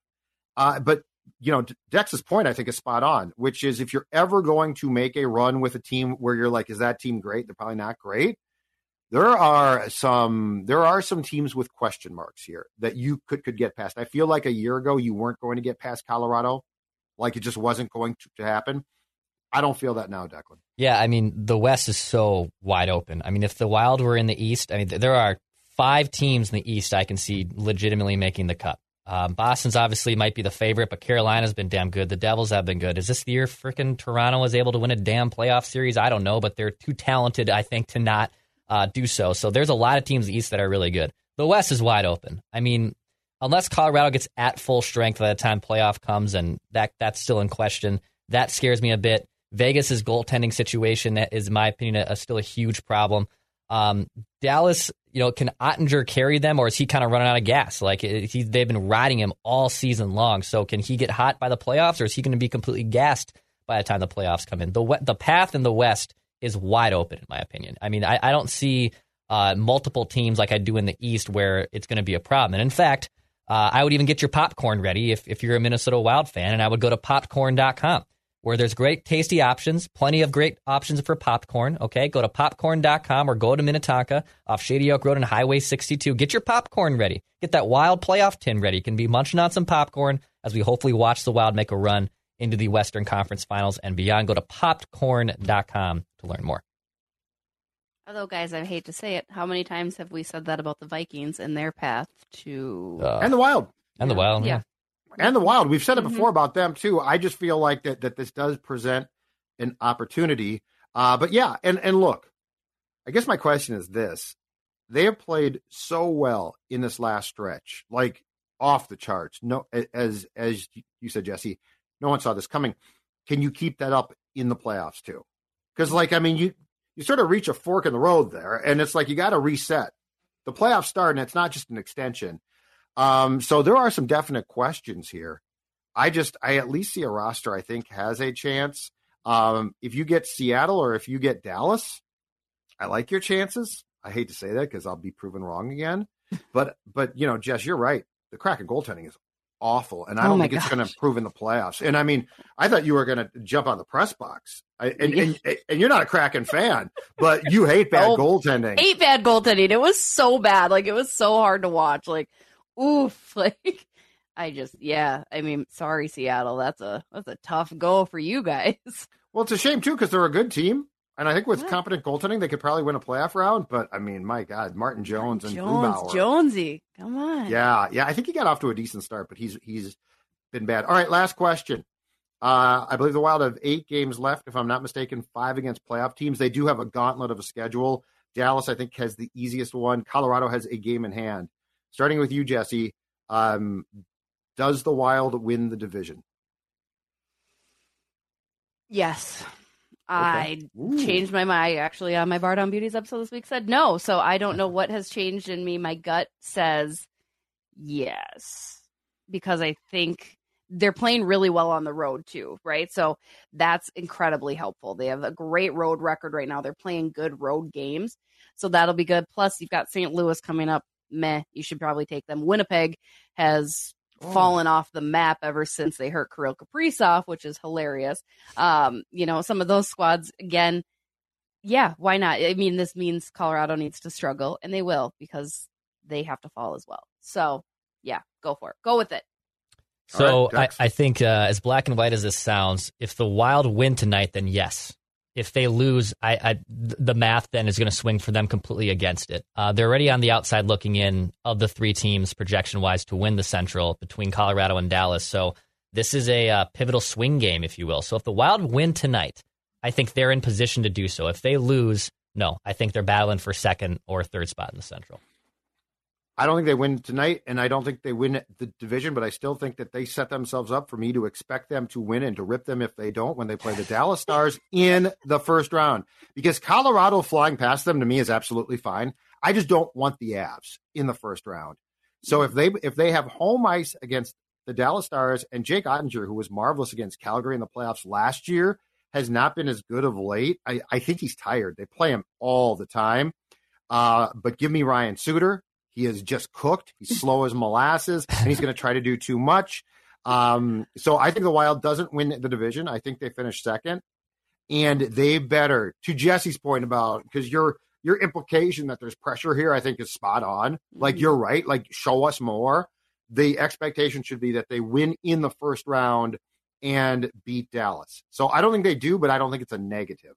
uh, 0.57 0.81
but 0.81 1.03
you 1.41 1.53
know, 1.53 1.65
Dex's 1.91 2.23
point 2.23 2.49
I 2.49 2.53
think 2.53 2.69
is 2.69 2.77
spot 2.77 3.03
on, 3.03 3.33
which 3.37 3.63
is 3.65 3.81
if 3.81 3.93
you're 3.93 4.07
ever 4.13 4.43
going 4.43 4.75
to 4.77 4.91
make 4.91 5.17
a 5.17 5.27
run 5.27 5.61
with 5.61 5.75
a 5.75 5.79
team 5.79 6.13
where 6.13 6.35
you're 6.35 6.49
like, 6.49 6.71
is 6.71 6.79
that 6.79 7.01
team 7.01 7.21
great? 7.21 7.47
They're 7.47 7.55
probably 7.55 7.77
not 7.77 7.99
great. 7.99 8.39
There 9.11 9.29
are 9.29 9.89
some 9.89 10.65
there 10.67 10.85
are 10.85 11.01
some 11.01 11.23
teams 11.23 11.55
with 11.55 11.73
question 11.73 12.13
marks 12.13 12.43
here 12.43 12.67
that 12.81 12.97
you 12.97 13.21
could 13.29 13.45
could 13.45 13.57
get 13.57 13.77
past. 13.77 13.99
I 13.99 14.05
feel 14.05 14.27
like 14.27 14.47
a 14.47 14.53
year 14.53 14.77
ago 14.77 14.97
you 14.97 15.15
weren't 15.15 15.39
going 15.39 15.57
to 15.57 15.63
get 15.63 15.79
past 15.79 16.05
Colorado, 16.09 16.65
like 17.17 17.37
it 17.37 17.41
just 17.41 17.57
wasn't 17.57 17.91
going 17.91 18.17
to, 18.21 18.29
to 18.39 18.45
happen. 18.45 18.85
I 19.53 19.61
don't 19.61 19.77
feel 19.77 19.95
that 19.95 20.11
now, 20.11 20.27
Declan. 20.27 20.59
Yeah, 20.77 20.99
I 20.99 21.07
mean 21.07 21.33
the 21.47 21.59
West 21.59 21.89
is 21.89 21.97
so 21.97 22.51
wide 22.63 22.89
open. 22.89 23.23
I 23.25 23.31
mean, 23.31 23.43
if 23.43 23.55
the 23.57 23.69
Wild 23.69 24.01
were 24.01 24.17
in 24.17 24.27
the 24.27 24.45
East, 24.45 24.73
I 24.73 24.79
mean 24.79 24.89
there 24.89 25.15
are 25.15 25.39
five 25.77 26.11
teams 26.11 26.51
in 26.51 26.57
the 26.57 26.73
East 26.73 26.95
I 26.95 27.05
can 27.05 27.17
see 27.17 27.47
legitimately 27.55 28.17
making 28.17 28.47
the 28.47 28.55
cut. 28.55 28.79
Um, 29.07 29.35
Boston's 29.35 29.77
obviously 29.77 30.17
might 30.17 30.35
be 30.35 30.43
the 30.43 30.51
favorite, 30.51 30.91
but 30.91 31.01
Carolina's 31.01 31.55
been 31.55 31.69
damn 31.69 31.91
good. 31.91 32.09
The 32.09 32.17
Devils 32.17 32.51
have 32.51 32.65
been 32.65 32.81
good. 32.81 32.99
Is 32.99 33.07
this 33.07 33.23
the 33.23 33.33
year 33.33 33.47
freaking 33.47 33.97
Toronto 33.97 34.43
is 34.43 34.55
able 34.55 34.73
to 34.73 34.81
win 34.81 34.91
a 34.91 34.97
damn 34.97 35.31
playoff 35.31 35.65
series? 35.65 35.97
I 35.97 36.09
don't 36.09 36.25
know, 36.25 36.41
but 36.41 36.57
they're 36.57 36.73
too 36.73 36.93
talented, 36.93 37.49
I 37.49 37.63
think, 37.63 37.87
to 37.89 38.01
not 38.01 38.33
uh, 38.69 38.87
do 38.87 39.07
so. 39.07 39.33
So 39.33 39.51
there's 39.51 39.69
a 39.69 39.75
lot 39.75 39.99
of 39.99 40.05
teams 40.05 40.27
in 40.27 40.33
the 40.33 40.39
East 40.39 40.51
that 40.51 40.59
are 40.59 40.69
really 40.69 40.91
good. 40.91 41.13
The 41.37 41.47
West 41.47 41.71
is 41.71 41.81
wide 41.81 42.05
open. 42.05 42.43
I 42.53 42.59
mean, 42.59 42.97
unless 43.41 43.69
Colorado 43.69 44.11
gets 44.11 44.29
at 44.37 44.59
full 44.59 44.83
strength 44.83 45.21
by 45.21 45.29
the 45.29 45.35
time 45.37 45.61
playoff 45.61 46.01
comes, 46.01 46.35
and 46.35 46.59
that 46.73 46.93
that's 46.99 47.21
still 47.21 47.41
in 47.41 47.49
question, 47.49 48.01
that 48.31 48.51
scares 48.51 48.83
me 48.83 48.91
a 48.91 48.99
bit. 48.99 49.29
Vegas's 49.57 50.03
goaltending 50.03 50.53
situation 50.53 51.19
is, 51.19 51.49
in 51.49 51.53
my 51.53 51.69
opinion, 51.69 51.97
a, 51.97 52.13
a 52.13 52.17
still 52.17 52.39
a 52.39 52.43
huge 52.43 52.85
problem. 52.85 53.27
Um, 53.69 54.09
Dallas, 54.41 54.93
you 55.13 55.21
know, 55.21 55.33
can 55.33 55.51
Oettinger 55.61 56.07
carry 56.07 56.39
them, 56.39 56.59
or 56.59 56.69
is 56.69 56.77
he 56.77 56.87
kind 56.87 57.05
of 57.05 57.11
running 57.11 57.27
out 57.27 57.37
of 57.37 57.45
gas? 57.45 57.83
Like 57.83 58.03
he, 58.03 58.43
they've 58.43 58.69
been 58.69 58.89
riding 58.89 59.19
him 59.19 59.33
all 59.43 59.69
season 59.69 60.13
long. 60.13 60.43
So 60.43 60.65
can 60.65 60.81
he 60.81 60.97
get 60.97 61.11
hot 61.11 61.39
by 61.39 61.49
the 61.49 61.57
playoffs, 61.57 62.01
or 62.01 62.05
is 62.05 62.15
he 62.15 62.23
going 62.23 62.33
to 62.33 62.39
be 62.39 62.49
completely 62.49 62.85
gassed 62.85 63.33
by 63.67 63.79
the 63.79 63.85
time 63.85 64.01
the 64.01 64.09
playoffs 64.09 64.47
come 64.47 64.61
in? 64.61 64.73
The 64.73 64.99
the 65.01 65.15
path 65.15 65.55
in 65.55 65.63
the 65.63 65.73
West 65.73 66.15
is 66.41 66.57
wide 66.57 66.93
open, 66.93 67.19
in 67.19 67.25
my 67.29 67.39
opinion. 67.39 67.77
I 67.81 67.89
mean, 67.89 68.05
I, 68.05 68.19
I 68.23 68.31
don't 68.31 68.51
see 68.51 68.93
uh, 69.29 69.55
multiple 69.57 70.05
teams 70.05 70.39
like 70.39 70.53
I 70.53 70.59
do 70.59 70.77
in 70.77 70.85
the 70.85 70.97
East 71.01 71.29
where 71.29 71.67
it's 71.73 71.87
going 71.87 71.97
to 71.97 72.03
be 72.03 72.15
a 72.15 72.21
problem. 72.21 72.55
And 72.55 72.63
in 72.63 72.71
fact, 72.71 73.11
uh, 73.49 73.71
I 73.73 73.83
would 73.83 73.93
even 73.93 74.07
get 74.07 74.23
your 74.23 74.29
popcorn 74.29 74.81
ready 74.81 75.13
if, 75.13 75.27
if 75.27 75.43
you're 75.43 75.57
a 75.57 75.61
Minnesota 75.61 75.99
Wild 75.99 76.29
fan, 76.29 76.53
and 76.53 76.63
I 76.63 76.69
would 76.69 76.81
go 76.81 76.91
to 76.91 76.97
popcorn.com 76.97 78.05
where 78.47 78.57
there's 78.57 78.75
great 78.75 79.05
tasty 79.05 79.41
options, 79.43 79.89
plenty 79.89 80.23
of 80.23 80.31
great 80.31 80.57
options 80.69 81.01
for 81.01 81.17
popcorn. 81.17 81.77
Okay, 81.81 82.07
go 82.07 82.23
to 82.23 82.29
popcorn.com 82.29 83.29
or 83.29 83.35
go 83.35 83.57
to 83.57 83.61
Minnetonka 83.61 84.23
off 84.47 84.63
Shady 84.63 84.93
Oak 84.93 85.05
Road 85.05 85.17
and 85.17 85.25
Highway 85.25 85.59
62. 85.59 86.15
Get 86.15 86.33
your 86.33 86.43
popcorn 86.43 86.97
ready. 86.97 87.23
Get 87.43 87.51
that 87.53 87.67
wild 87.67 88.03
playoff 88.03 88.39
tin 88.39 88.61
ready. 88.61 88.77
You 88.77 88.85
can 88.85 88.95
be 88.95 89.09
munching 89.09 89.41
on 89.41 89.51
some 89.51 89.65
popcorn 89.65 90.21
as 90.45 90.55
we 90.55 90.61
hopefully 90.61 90.93
watch 90.93 91.25
the 91.25 91.33
Wild 91.33 91.57
make 91.57 91.73
a 91.73 91.77
run 91.77 92.09
into 92.39 92.57
the 92.57 92.69
Western 92.69 93.05
Conference 93.05 93.45
Finals 93.45 93.79
and 93.79 93.97
beyond. 93.97 94.29
Go 94.29 94.35
to 94.35 94.43
popcorn.com 94.43 96.05
to 96.21 96.27
learn 96.29 96.45
more. 96.45 96.63
Although, 98.07 98.29
guys, 98.29 98.53
I 98.55 98.65
hate 98.65 98.85
to 98.85 98.93
say 98.93 99.17
it, 99.17 99.27
how 99.29 99.45
many 99.47 99.65
times 99.65 99.97
have 99.97 100.13
we 100.13 100.23
said 100.23 100.45
that 100.45 100.61
about 100.61 100.79
the 100.79 100.87
Vikings 100.87 101.41
and 101.41 101.57
their 101.57 101.73
path 101.73 102.07
to 102.45 103.01
Uh, 103.03 103.19
and 103.19 103.33
the 103.33 103.39
Wild. 103.39 103.67
And 103.99 104.09
the 104.09 104.15
Wild, 104.15 104.45
yeah. 104.47 104.63
And 105.19 105.35
the 105.35 105.41
Wild. 105.41 105.69
We've 105.69 105.83
said 105.85 105.99
it 105.99 106.05
Mhm. 106.05 106.11
before 106.11 106.29
about 106.29 106.55
them 106.55 106.75
too. 106.75 107.01
I 107.01 107.19
just 107.19 107.37
feel 107.39 107.59
like 107.59 107.83
that 107.85 108.01
that 108.03 108.17
this 108.17 108.31
does 108.33 108.57
present 108.59 109.09
an 109.59 109.77
opportunity. 109.81 110.63
Uh, 110.95 111.17
but 111.17 111.33
yeah, 111.33 111.57
and 111.63 111.79
and 111.81 112.01
look, 112.01 112.31
I 113.07 113.11
guess 113.11 113.27
my 113.27 113.37
question 113.37 113.75
is 113.77 113.89
this: 113.89 114.37
They 114.89 115.05
have 115.05 115.19
played 115.19 115.61
so 115.69 116.09
well 116.09 116.57
in 116.71 116.81
this 116.81 116.99
last 116.99 117.29
stretch, 117.29 117.85
like 117.91 118.25
off 118.61 118.89
the 118.89 118.97
charts. 118.97 119.41
No, 119.43 119.67
as 119.93 120.27
as 120.37 120.69
you 121.01 121.09
said, 121.09 121.25
Jesse, 121.25 121.59
no 122.01 122.09
one 122.09 122.21
saw 122.21 122.35
this 122.35 122.47
coming. 122.47 122.75
Can 123.29 123.43
you 123.43 123.51
keep 123.51 123.79
that 123.79 123.93
up 123.93 124.15
in 124.35 124.49
the 124.49 124.57
playoffs 124.57 125.03
too? 125.03 125.25
Because 125.75 125.93
like 125.93 126.13
I 126.13 126.19
mean, 126.19 126.37
you 126.37 126.55
you 126.95 127.03
sort 127.05 127.19
of 127.21 127.29
reach 127.29 127.49
a 127.49 127.55
fork 127.55 127.85
in 127.87 127.93
the 127.93 127.99
road 127.99 128.31
there, 128.31 128.57
and 128.57 128.81
it's 128.81 128.95
like 128.95 129.09
you 129.09 129.17
got 129.17 129.31
to 129.31 129.39
reset. 129.39 129.93
The 130.47 130.53
playoffs 130.53 130.85
start, 130.87 131.17
and 131.17 131.21
it's 131.23 131.35
not 131.35 131.51
just 131.51 131.69
an 131.71 131.77
extension. 131.77 132.41
Um, 132.97 133.41
so 133.41 133.63
there 133.63 133.77
are 133.77 133.91
some 133.91 134.07
definite 134.07 134.49
questions 134.49 135.09
here. 135.09 135.43
I 135.95 136.11
just, 136.11 136.37
I 136.43 136.57
at 136.57 136.69
least 136.69 136.93
see 136.95 137.03
a 137.03 137.09
roster 137.09 137.55
I 137.55 137.63
think 137.63 137.89
has 137.89 138.21
a 138.21 138.33
chance. 138.33 138.91
Um, 139.25 139.75
if 139.83 139.95
you 139.95 140.05
get 140.05 140.27
Seattle 140.27 140.79
or 140.79 140.95
if 140.95 141.09
you 141.09 141.19
get 141.19 141.43
Dallas, 141.43 142.01
I 142.79 142.87
like 142.87 143.11
your 143.11 143.21
chances. 143.21 143.85
I 144.05 144.11
hate 144.11 144.29
to 144.29 144.35
say 144.35 144.53
that 144.53 144.61
because 144.61 144.87
I'll 144.87 144.97
be 144.97 145.11
proven 145.11 145.43
wrong 145.43 145.73
again. 145.73 146.07
But, 146.53 146.77
but 146.93 147.17
you 147.19 147.27
know, 147.27 147.39
Jess, 147.39 147.65
you're 147.65 147.77
right. 147.77 148.05
The 148.31 148.37
Kraken 148.39 148.67
goaltending 148.67 149.07
is 149.09 149.17
awful, 149.61 150.07
and 150.07 150.19
I 150.21 150.27
Oh 150.27 150.29
don't 150.31 150.39
my 150.39 150.45
think 150.49 150.55
it's 150.55 150.69
going 150.69 150.85
to 150.85 150.93
improve 150.93 151.17
in 151.17 151.25
the 151.25 151.31
playoffs. 151.31 151.81
And 151.81 151.97
I 151.97 152.03
mean, 152.03 152.27
I 152.59 152.69
thought 152.69 152.85
you 152.85 152.95
were 152.95 153.05
going 153.05 153.19
to 153.19 153.31
jump 153.43 153.67
on 153.67 153.79
the 153.79 153.85
press 153.85 154.13
box, 154.13 154.63
I, 154.79 154.89
and, 154.89 155.15
and 155.15 155.41
and 155.69 155.81
you're 155.81 155.89
not 155.89 156.03
a 156.03 156.07
Kraken 156.07 156.45
fan, 156.45 156.91
but 157.17 157.51
you 157.51 157.65
hate 157.65 157.91
bad 157.91 158.11
Oh, 158.11 158.17
goaltending. 158.17 158.79
Eight 158.81 158.99
bad 158.99 159.23
goaltending. 159.25 159.71
It 159.71 159.81
was 159.81 159.99
so 159.99 160.39
bad. 160.39 160.71
Like 160.71 160.87
it 160.87 160.93
was 160.93 161.11
so 161.13 161.37
hard 161.37 161.63
to 161.63 161.69
watch. 161.69 162.07
Like, 162.07 162.29
oof. 162.83 163.33
Like 163.37 163.87
I 164.37 164.51
just 164.51 164.75
yeah. 164.81 165.25
I 165.33 165.41
mean, 165.41 165.67
sorry, 165.71 166.09
Seattle. 166.09 166.57
That's 166.59 166.81
a 166.81 167.03
that's 167.13 167.29
a 167.29 167.37
tough 167.43 167.73
goal 167.77 168.07
for 168.07 168.19
you 168.19 168.43
guys. 168.43 168.77
Well, 169.33 169.43
it's 169.43 169.53
a 169.53 169.59
shame 169.59 169.83
too 169.83 169.91
because 169.93 170.09
they're 170.09 170.25
a 170.25 170.31
good 170.31 170.51
team, 170.51 170.87
and 171.19 171.29
I 171.29 171.35
think 171.35 171.47
with 171.47 171.61
Yeah. 171.61 171.69
competent 171.69 172.03
goaltending, 172.05 172.41
they 172.41 172.49
could 172.49 172.59
probably 172.61 172.85
win 172.85 172.95
a 172.97 173.01
playoff 173.01 173.35
round. 173.35 173.67
But 173.69 173.89
I 173.93 173.99
mean, 173.99 174.25
my 174.25 174.45
God, 174.45 174.75
Martin 174.75 175.05
Jones 175.05 175.45
and 175.45 175.55
Jones, 175.55 175.85
Grubauer. 175.85 176.15
Jonesy. 176.15 176.83
Come 176.99 177.19
on. 177.19 177.51
Yeah, 177.51 177.87
yeah, 177.93 178.07
I 178.07 178.15
think 178.15 178.29
he 178.29 178.33
got 178.33 178.47
off 178.47 178.61
to 178.61 178.71
a 178.71 178.75
decent 178.75 179.03
start, 179.05 179.29
but 179.29 179.37
he's 179.37 179.59
he's 179.63 179.95
been 180.53 180.65
bad. 180.65 180.87
All 180.87 180.95
right, 180.95 181.11
last 181.11 181.37
question. 181.37 181.85
Uh, 182.41 182.87
I 182.89 182.97
believe 182.97 183.13
the 183.13 183.21
Wild 183.21 183.43
have 183.43 183.59
eight 183.63 183.87
games 183.87 184.19
left, 184.19 184.49
if 184.49 184.57
I'm 184.57 184.69
not 184.69 184.81
mistaken, 184.81 185.23
five 185.35 185.59
against 185.59 185.87
playoff 185.87 186.17
teams. 186.17 186.39
They 186.39 186.49
do 186.51 186.67
have 186.69 186.81
a 186.81 186.87
gauntlet 186.87 187.31
of 187.31 187.39
a 187.39 187.43
schedule. 187.43 188.05
Dallas, 188.35 188.71
I 188.71 188.75
think, 188.75 188.95
has 188.97 189.17
the 189.17 189.31
easiest 189.35 189.75
one. 189.75 190.03
Colorado 190.03 190.49
has 190.49 190.65
a 190.65 190.79
game 190.79 191.05
in 191.05 191.13
hand. 191.13 191.51
Starting 191.97 192.19
with 192.19 192.31
you, 192.31 192.45
Jesse, 192.45 192.93
um, 193.31 193.87
does 194.59 194.83
the 194.83 194.93
Wild 194.93 195.43
win 195.43 195.71
the 195.71 195.79
division? 195.79 196.23
Yes. 198.91 199.43
I 200.07 200.61
Ooh. 200.79 201.03
changed 201.03 201.33
my 201.33 201.45
mind. 201.45 201.79
Actually, 201.79 202.15
on 202.15 202.29
my 202.29 202.37
Bar 202.37 202.57
Down 202.57 202.69
Beauties 202.71 202.95
episode 202.95 203.21
this 203.21 203.31
week 203.31 203.47
said 203.47 203.67
no. 203.71 203.97
So 203.97 204.19
I 204.19 204.37
don't 204.37 204.59
know 204.59 204.69
what 204.69 204.91
has 204.91 205.09
changed 205.09 205.49
in 205.49 205.65
me. 205.65 205.79
My 205.79 205.95
gut 205.95 206.29
says 206.41 207.07
yes. 207.83 208.83
because 209.31 209.63
I 209.63 209.75
think 209.91 210.37
they're 210.69 210.93
playing 210.93 211.25
really 211.25 211.49
well 211.51 211.71
on 211.71 211.85
the 211.85 211.95
road 211.95 212.25
too, 212.27 212.59
right? 212.63 212.93
So 212.93 213.17
that's 213.55 213.89
incredibly 213.97 214.55
helpful. 214.55 214.97
They 214.97 215.07
have 215.07 215.25
a 215.25 215.31
great 215.31 215.73
road 215.73 216.03
record 216.03 216.35
right 216.35 216.49
now. 216.49 216.61
They're 216.61 216.75
playing 216.75 217.13
good 217.15 217.41
road 217.41 217.73
games. 217.73 218.19
So 218.57 218.69
that'll 218.69 218.95
be 218.95 219.05
good. 219.07 219.25
Plus, 219.33 219.61
you've 219.61 219.71
got 219.71 219.89
St. 219.91 220.13
Louis 220.13 220.41
coming 220.43 220.69
up. 220.69 220.83
Meh, 221.11 221.43
you 221.53 221.63
should 221.63 221.81
probably 221.81 222.07
take 222.07 222.27
them. 222.27 222.45
Winnipeg 222.45 222.97
has 223.35 223.95
oh. 224.23 224.33
fallen 224.33 224.67
off 224.67 224.91
the 224.93 225.01
map 225.01 225.39
ever 225.43 225.65
since 225.65 225.97
they 225.97 226.09
hurt 226.09 226.31
Kirill 226.35 226.57
Kaprizov, 226.57 227.25
which 227.27 227.45
is 227.45 227.59
hilarious. 227.59 228.23
Um, 228.57 229.03
you 229.11 229.27
know, 229.27 229.43
some 229.43 229.61
of 229.61 229.69
those 229.69 229.89
squads, 229.89 230.33
again, 230.41 230.83
yeah, 231.63 231.95
why 231.99 232.17
not? 232.17 232.41
I 232.41 232.55
mean, 232.55 232.77
this 232.77 232.95
means 232.95 233.31
Colorado 233.31 233.75
needs 233.75 234.01
to 234.01 234.11
struggle, 234.11 234.59
and 234.63 234.73
they 234.73 234.83
will 234.83 235.13
because 235.19 235.67
they 236.07 236.23
have 236.23 236.41
to 236.43 236.49
fall 236.51 236.75
as 236.77 236.85
well. 236.87 237.03
So, 237.21 237.65
yeah, 238.03 238.21
go 238.43 238.55
for 238.55 238.71
it. 238.71 238.77
Go 238.85 238.97
with 238.97 239.11
it. 239.11 239.25
So 240.09 240.49
right, 240.53 240.73
I, 240.79 240.85
I, 240.85 240.89
think 240.89 241.21
uh, 241.21 241.47
as 241.49 241.59
black 241.59 241.89
and 241.89 241.99
white 241.99 242.13
as 242.13 242.23
this 242.23 242.37
sounds, 242.37 242.93
if 243.01 243.17
the 243.17 243.27
Wild 243.27 243.67
win 243.67 243.97
tonight, 243.97 244.33
then 244.33 244.47
yes. 244.47 244.96
If 245.37 245.53
they 245.53 245.69
lose, 245.69 246.15
I, 246.23 246.33
I 246.33 246.59
the 246.69 247.15
math 247.15 247.49
then 247.53 247.69
is 247.69 247.79
going 247.79 247.91
to 247.91 247.95
swing 247.95 248.19
for 248.19 248.33
them 248.33 248.49
completely 248.49 248.91
against 248.91 249.31
it. 249.31 249.45
Uh, 249.55 249.73
they're 249.73 249.87
already 249.87 250.11
on 250.11 250.21
the 250.21 250.31
outside 250.31 250.67
looking 250.67 250.97
in 250.97 251.33
of 251.45 251.59
the 251.59 251.69
three 251.69 251.93
teams 251.93 252.35
projection 252.35 252.81
wise 252.81 253.05
to 253.07 253.17
win 253.17 253.37
the 253.37 253.43
Central 253.43 253.99
between 254.01 254.31
Colorado 254.31 254.79
and 254.79 254.89
Dallas. 254.89 255.25
So 255.25 255.55
this 255.93 256.15
is 256.15 256.29
a 256.29 256.51
uh, 256.51 256.65
pivotal 256.75 257.01
swing 257.01 257.39
game, 257.39 257.63
if 257.65 257.79
you 257.79 257.87
will. 257.87 258.03
So 258.03 258.17
if 258.17 258.25
the 258.25 258.33
Wild 258.33 258.73
win 258.73 258.95
tonight, 258.95 259.43
I 259.83 259.91
think 259.91 260.15
they're 260.15 260.33
in 260.33 260.41
position 260.41 260.83
to 260.83 260.91
do 260.91 261.07
so. 261.07 261.29
If 261.29 261.43
they 261.43 261.59
lose, 261.59 262.11
no, 262.35 262.59
I 262.65 262.73
think 262.73 262.93
they're 262.93 263.03
battling 263.03 263.39
for 263.39 263.53
second 263.53 264.01
or 264.07 264.25
third 264.25 264.49
spot 264.49 264.71
in 264.73 264.77
the 264.77 264.83
Central. 264.83 265.21
I 266.39 266.45
don't 266.45 266.57
think 266.57 266.67
they 266.67 266.75
win 266.75 266.99
tonight, 266.99 267.43
and 267.47 267.59
I 267.59 267.69
don't 267.69 267.83
think 267.83 268.03
they 268.03 268.13
win 268.13 268.43
the 268.59 268.67
division, 268.79 269.15
but 269.15 269.25
I 269.25 269.31
still 269.31 269.55
think 269.55 269.79
that 269.79 269.93
they 269.93 270.05
set 270.05 270.29
themselves 270.29 270.71
up 270.71 270.91
for 270.91 270.99
me 270.99 271.15
to 271.15 271.25
expect 271.25 271.71
them 271.71 271.87
to 271.89 272.01
win 272.01 272.23
and 272.23 272.37
to 272.37 272.43
rip 272.43 272.67
them 272.67 272.83
if 272.83 272.95
they 272.95 273.11
don't 273.11 273.39
when 273.39 273.47
they 273.47 273.57
play 273.57 273.75
the 273.75 273.85
Dallas 273.85 274.21
Stars 274.21 274.59
in 274.71 275.13
the 275.25 275.41
first 275.41 275.73
round. 275.73 276.05
Because 276.35 276.59
Colorado 276.59 277.23
flying 277.23 277.57
past 277.57 277.87
them 277.87 278.01
to 278.01 278.07
me 278.07 278.19
is 278.19 278.29
absolutely 278.29 278.77
fine. 278.77 279.15
I 279.43 279.55
just 279.55 279.69
don't 279.69 279.95
want 279.97 280.19
the 280.19 280.33
Avs 280.33 280.79
in 280.95 281.07
the 281.07 281.15
first 281.15 281.47
round. 281.47 281.79
So 282.23 282.43
if 282.43 282.53
they 282.53 282.71
if 282.83 282.97
they 282.97 283.13
have 283.13 283.27
home 283.27 283.65
ice 283.65 283.95
against 284.03 284.35
the 284.67 284.75
Dallas 284.75 285.07
Stars 285.07 285.45
and 285.53 285.65
Jake 285.65 285.85
Oettinger, 285.85 286.27
who 286.27 286.35
was 286.35 286.51
marvelous 286.51 286.93
against 286.93 287.21
Calgary 287.21 287.55
in 287.55 287.61
the 287.61 287.67
playoffs 287.67 288.05
last 288.05 288.49
year, 288.49 288.79
has 289.15 289.31
not 289.31 289.55
been 289.55 289.69
as 289.69 289.83
good 289.83 290.05
of 290.05 290.19
late. 290.19 290.59
I, 290.67 290.81
I 290.91 290.99
think 290.99 291.21
he's 291.21 291.37
tired. 291.37 291.77
They 291.79 291.87
play 291.87 292.11
him 292.11 292.25
all 292.41 292.77
the 292.77 292.87
time. 292.87 293.33
Uh, 293.89 294.29
but 294.35 294.59
give 294.59 294.71
me 294.71 294.83
Ryan 294.83 295.17
Suter. 295.17 295.63
He 295.97 296.05
is 296.05 296.23
just 296.23 296.53
cooked. 296.53 296.93
He's 297.01 297.19
slow 297.19 297.45
as 297.45 297.55
molasses, 297.55 298.27
and 298.29 298.47
he's 298.47 298.61
going 298.61 298.73
to 298.73 298.79
try 298.79 298.93
to 298.93 299.01
do 299.01 299.17
too 299.17 299.39
much. 299.39 299.83
Um, 300.27 300.87
so 300.97 301.17
I 301.17 301.31
think 301.31 301.45
the 301.45 301.51
Wild 301.51 301.81
doesn't 301.81 302.13
win 302.13 302.29
the 302.29 302.49
division. 302.49 302.87
I 302.87 302.99
think 302.99 303.19
they 303.19 303.31
finish 303.31 303.63
second, 303.63 304.03
and 304.69 305.01
they 305.01 305.39
better. 305.39 305.95
To 306.05 306.15
Jessi's 306.15 306.59
point 306.59 306.85
about 306.85 307.23
because 307.25 307.51
your 307.51 307.79
your 308.03 308.19
implication 308.19 308.89
that 308.89 309.01
there's 309.01 309.15
pressure 309.15 309.55
here, 309.55 309.73
I 309.73 309.81
think 309.81 309.99
is 309.99 310.13
spot 310.13 310.43
on. 310.43 310.79
Like 310.95 311.19
you're 311.19 311.37
right. 311.37 311.67
Like 311.67 311.87
show 311.91 312.25
us 312.25 312.41
more. 312.43 312.89
The 313.31 313.59
expectation 313.59 314.23
should 314.23 314.39
be 314.39 314.53
that 314.53 314.67
they 314.69 314.81
win 314.81 315.17
in 315.25 315.41
the 315.41 315.51
first 315.51 315.87
round 315.87 316.37
and 316.83 317.31
beat 317.45 317.71
Dallas. 317.71 318.23
So 318.31 318.49
I 318.49 318.61
don't 318.61 318.71
think 318.71 318.85
they 318.85 318.95
do, 318.95 319.19
but 319.19 319.31
I 319.31 319.39
don't 319.39 319.51
think 319.51 319.63
it's 319.63 319.73
a 319.73 319.79
negative. 319.79 320.35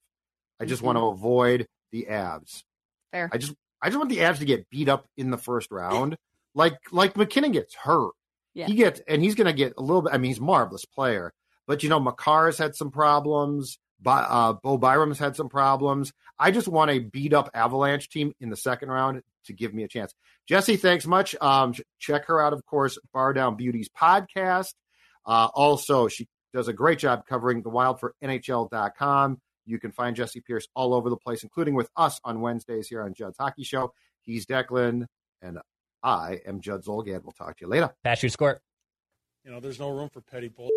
I 0.59 0.65
just 0.65 0.79
mm-hmm. 0.79 0.85
want 0.87 0.97
to 0.97 1.05
avoid 1.07 1.67
the 1.91 2.07
Avs. 2.09 2.63
Fair. 3.11 3.29
I 3.31 3.37
just 3.37 3.53
I 3.81 3.87
just 3.89 3.97
want 3.97 4.09
the 4.09 4.17
Avs 4.17 4.39
to 4.39 4.45
get 4.45 4.69
beat 4.69 4.89
up 4.89 5.05
in 5.17 5.31
the 5.31 5.37
first 5.37 5.71
round, 5.71 6.17
like 6.53 6.77
like 6.91 7.15
MacKinnon 7.15 7.51
gets 7.51 7.75
hurt. 7.75 8.11
Yeah. 8.53 8.67
He 8.67 8.75
gets 8.75 9.01
and 9.07 9.23
he's 9.23 9.35
going 9.35 9.47
to 9.47 9.53
get 9.53 9.73
a 9.77 9.81
little 9.81 10.01
bit. 10.01 10.13
I 10.13 10.17
mean, 10.17 10.29
he's 10.29 10.39
a 10.39 10.43
marvelous 10.43 10.85
player, 10.85 11.31
but 11.67 11.83
you 11.83 11.89
know, 11.89 11.99
Makar's 11.99 12.57
had 12.57 12.75
some 12.75 12.91
problems. 12.91 13.77
Uh, 14.05 14.53
Bo 14.53 14.77
Byram's 14.77 15.19
had 15.19 15.35
some 15.35 15.49
problems. 15.49 16.13
I 16.37 16.51
just 16.51 16.67
want 16.67 16.91
a 16.91 16.99
beat 16.99 17.33
up 17.33 17.49
Avalanche 17.53 18.09
team 18.09 18.33
in 18.39 18.49
the 18.49 18.55
second 18.55 18.89
round 18.89 19.21
to 19.45 19.53
give 19.53 19.73
me 19.73 19.83
a 19.83 19.87
chance. 19.87 20.13
Jessi, 20.49 20.79
thanks 20.79 21.05
much. 21.05 21.35
Um, 21.41 21.73
check 21.99 22.25
her 22.25 22.41
out, 22.41 22.53
of 22.53 22.65
course, 22.65 22.97
Bar 23.13 23.33
Down 23.33 23.55
Beauties 23.55 23.89
podcast. 23.89 24.73
Uh, 25.25 25.49
also, 25.53 26.07
she 26.07 26.27
does 26.53 26.67
a 26.67 26.73
great 26.73 26.99
job 26.99 27.25
covering 27.27 27.61
the 27.61 27.69
Wild 27.69 27.99
for 27.99 28.15
NHL.com. 28.23 29.39
You 29.69 29.79
can 29.79 29.91
find 29.91 30.15
Jessi 30.15 30.43
Pierce 30.43 30.67
all 30.73 30.95
over 30.95 31.09
the 31.09 31.17
place, 31.17 31.43
including 31.43 31.75
with 31.75 31.89
us 31.95 32.19
on 32.23 32.41
Wednesdays 32.41 32.87
here 32.87 33.03
on 33.03 33.13
Judd's 33.13 33.37
Hockey 33.37 33.63
Show. 33.63 33.93
He's 34.23 34.45
Declan, 34.45 35.05
and 35.43 35.59
I 36.01 36.39
am 36.47 36.59
Judd 36.59 36.83
Zulgad. 36.83 37.23
We'll 37.23 37.33
talk 37.33 37.57
to 37.57 37.65
you 37.65 37.67
later. 37.67 37.93
Pass 38.03 38.23
your 38.23 38.31
score. 38.31 38.61
You 39.45 39.51
know, 39.51 39.59
there's 39.59 39.79
no 39.79 39.89
room 39.89 40.09
for 40.09 40.21
petty 40.21 40.47
bull. 40.47 40.69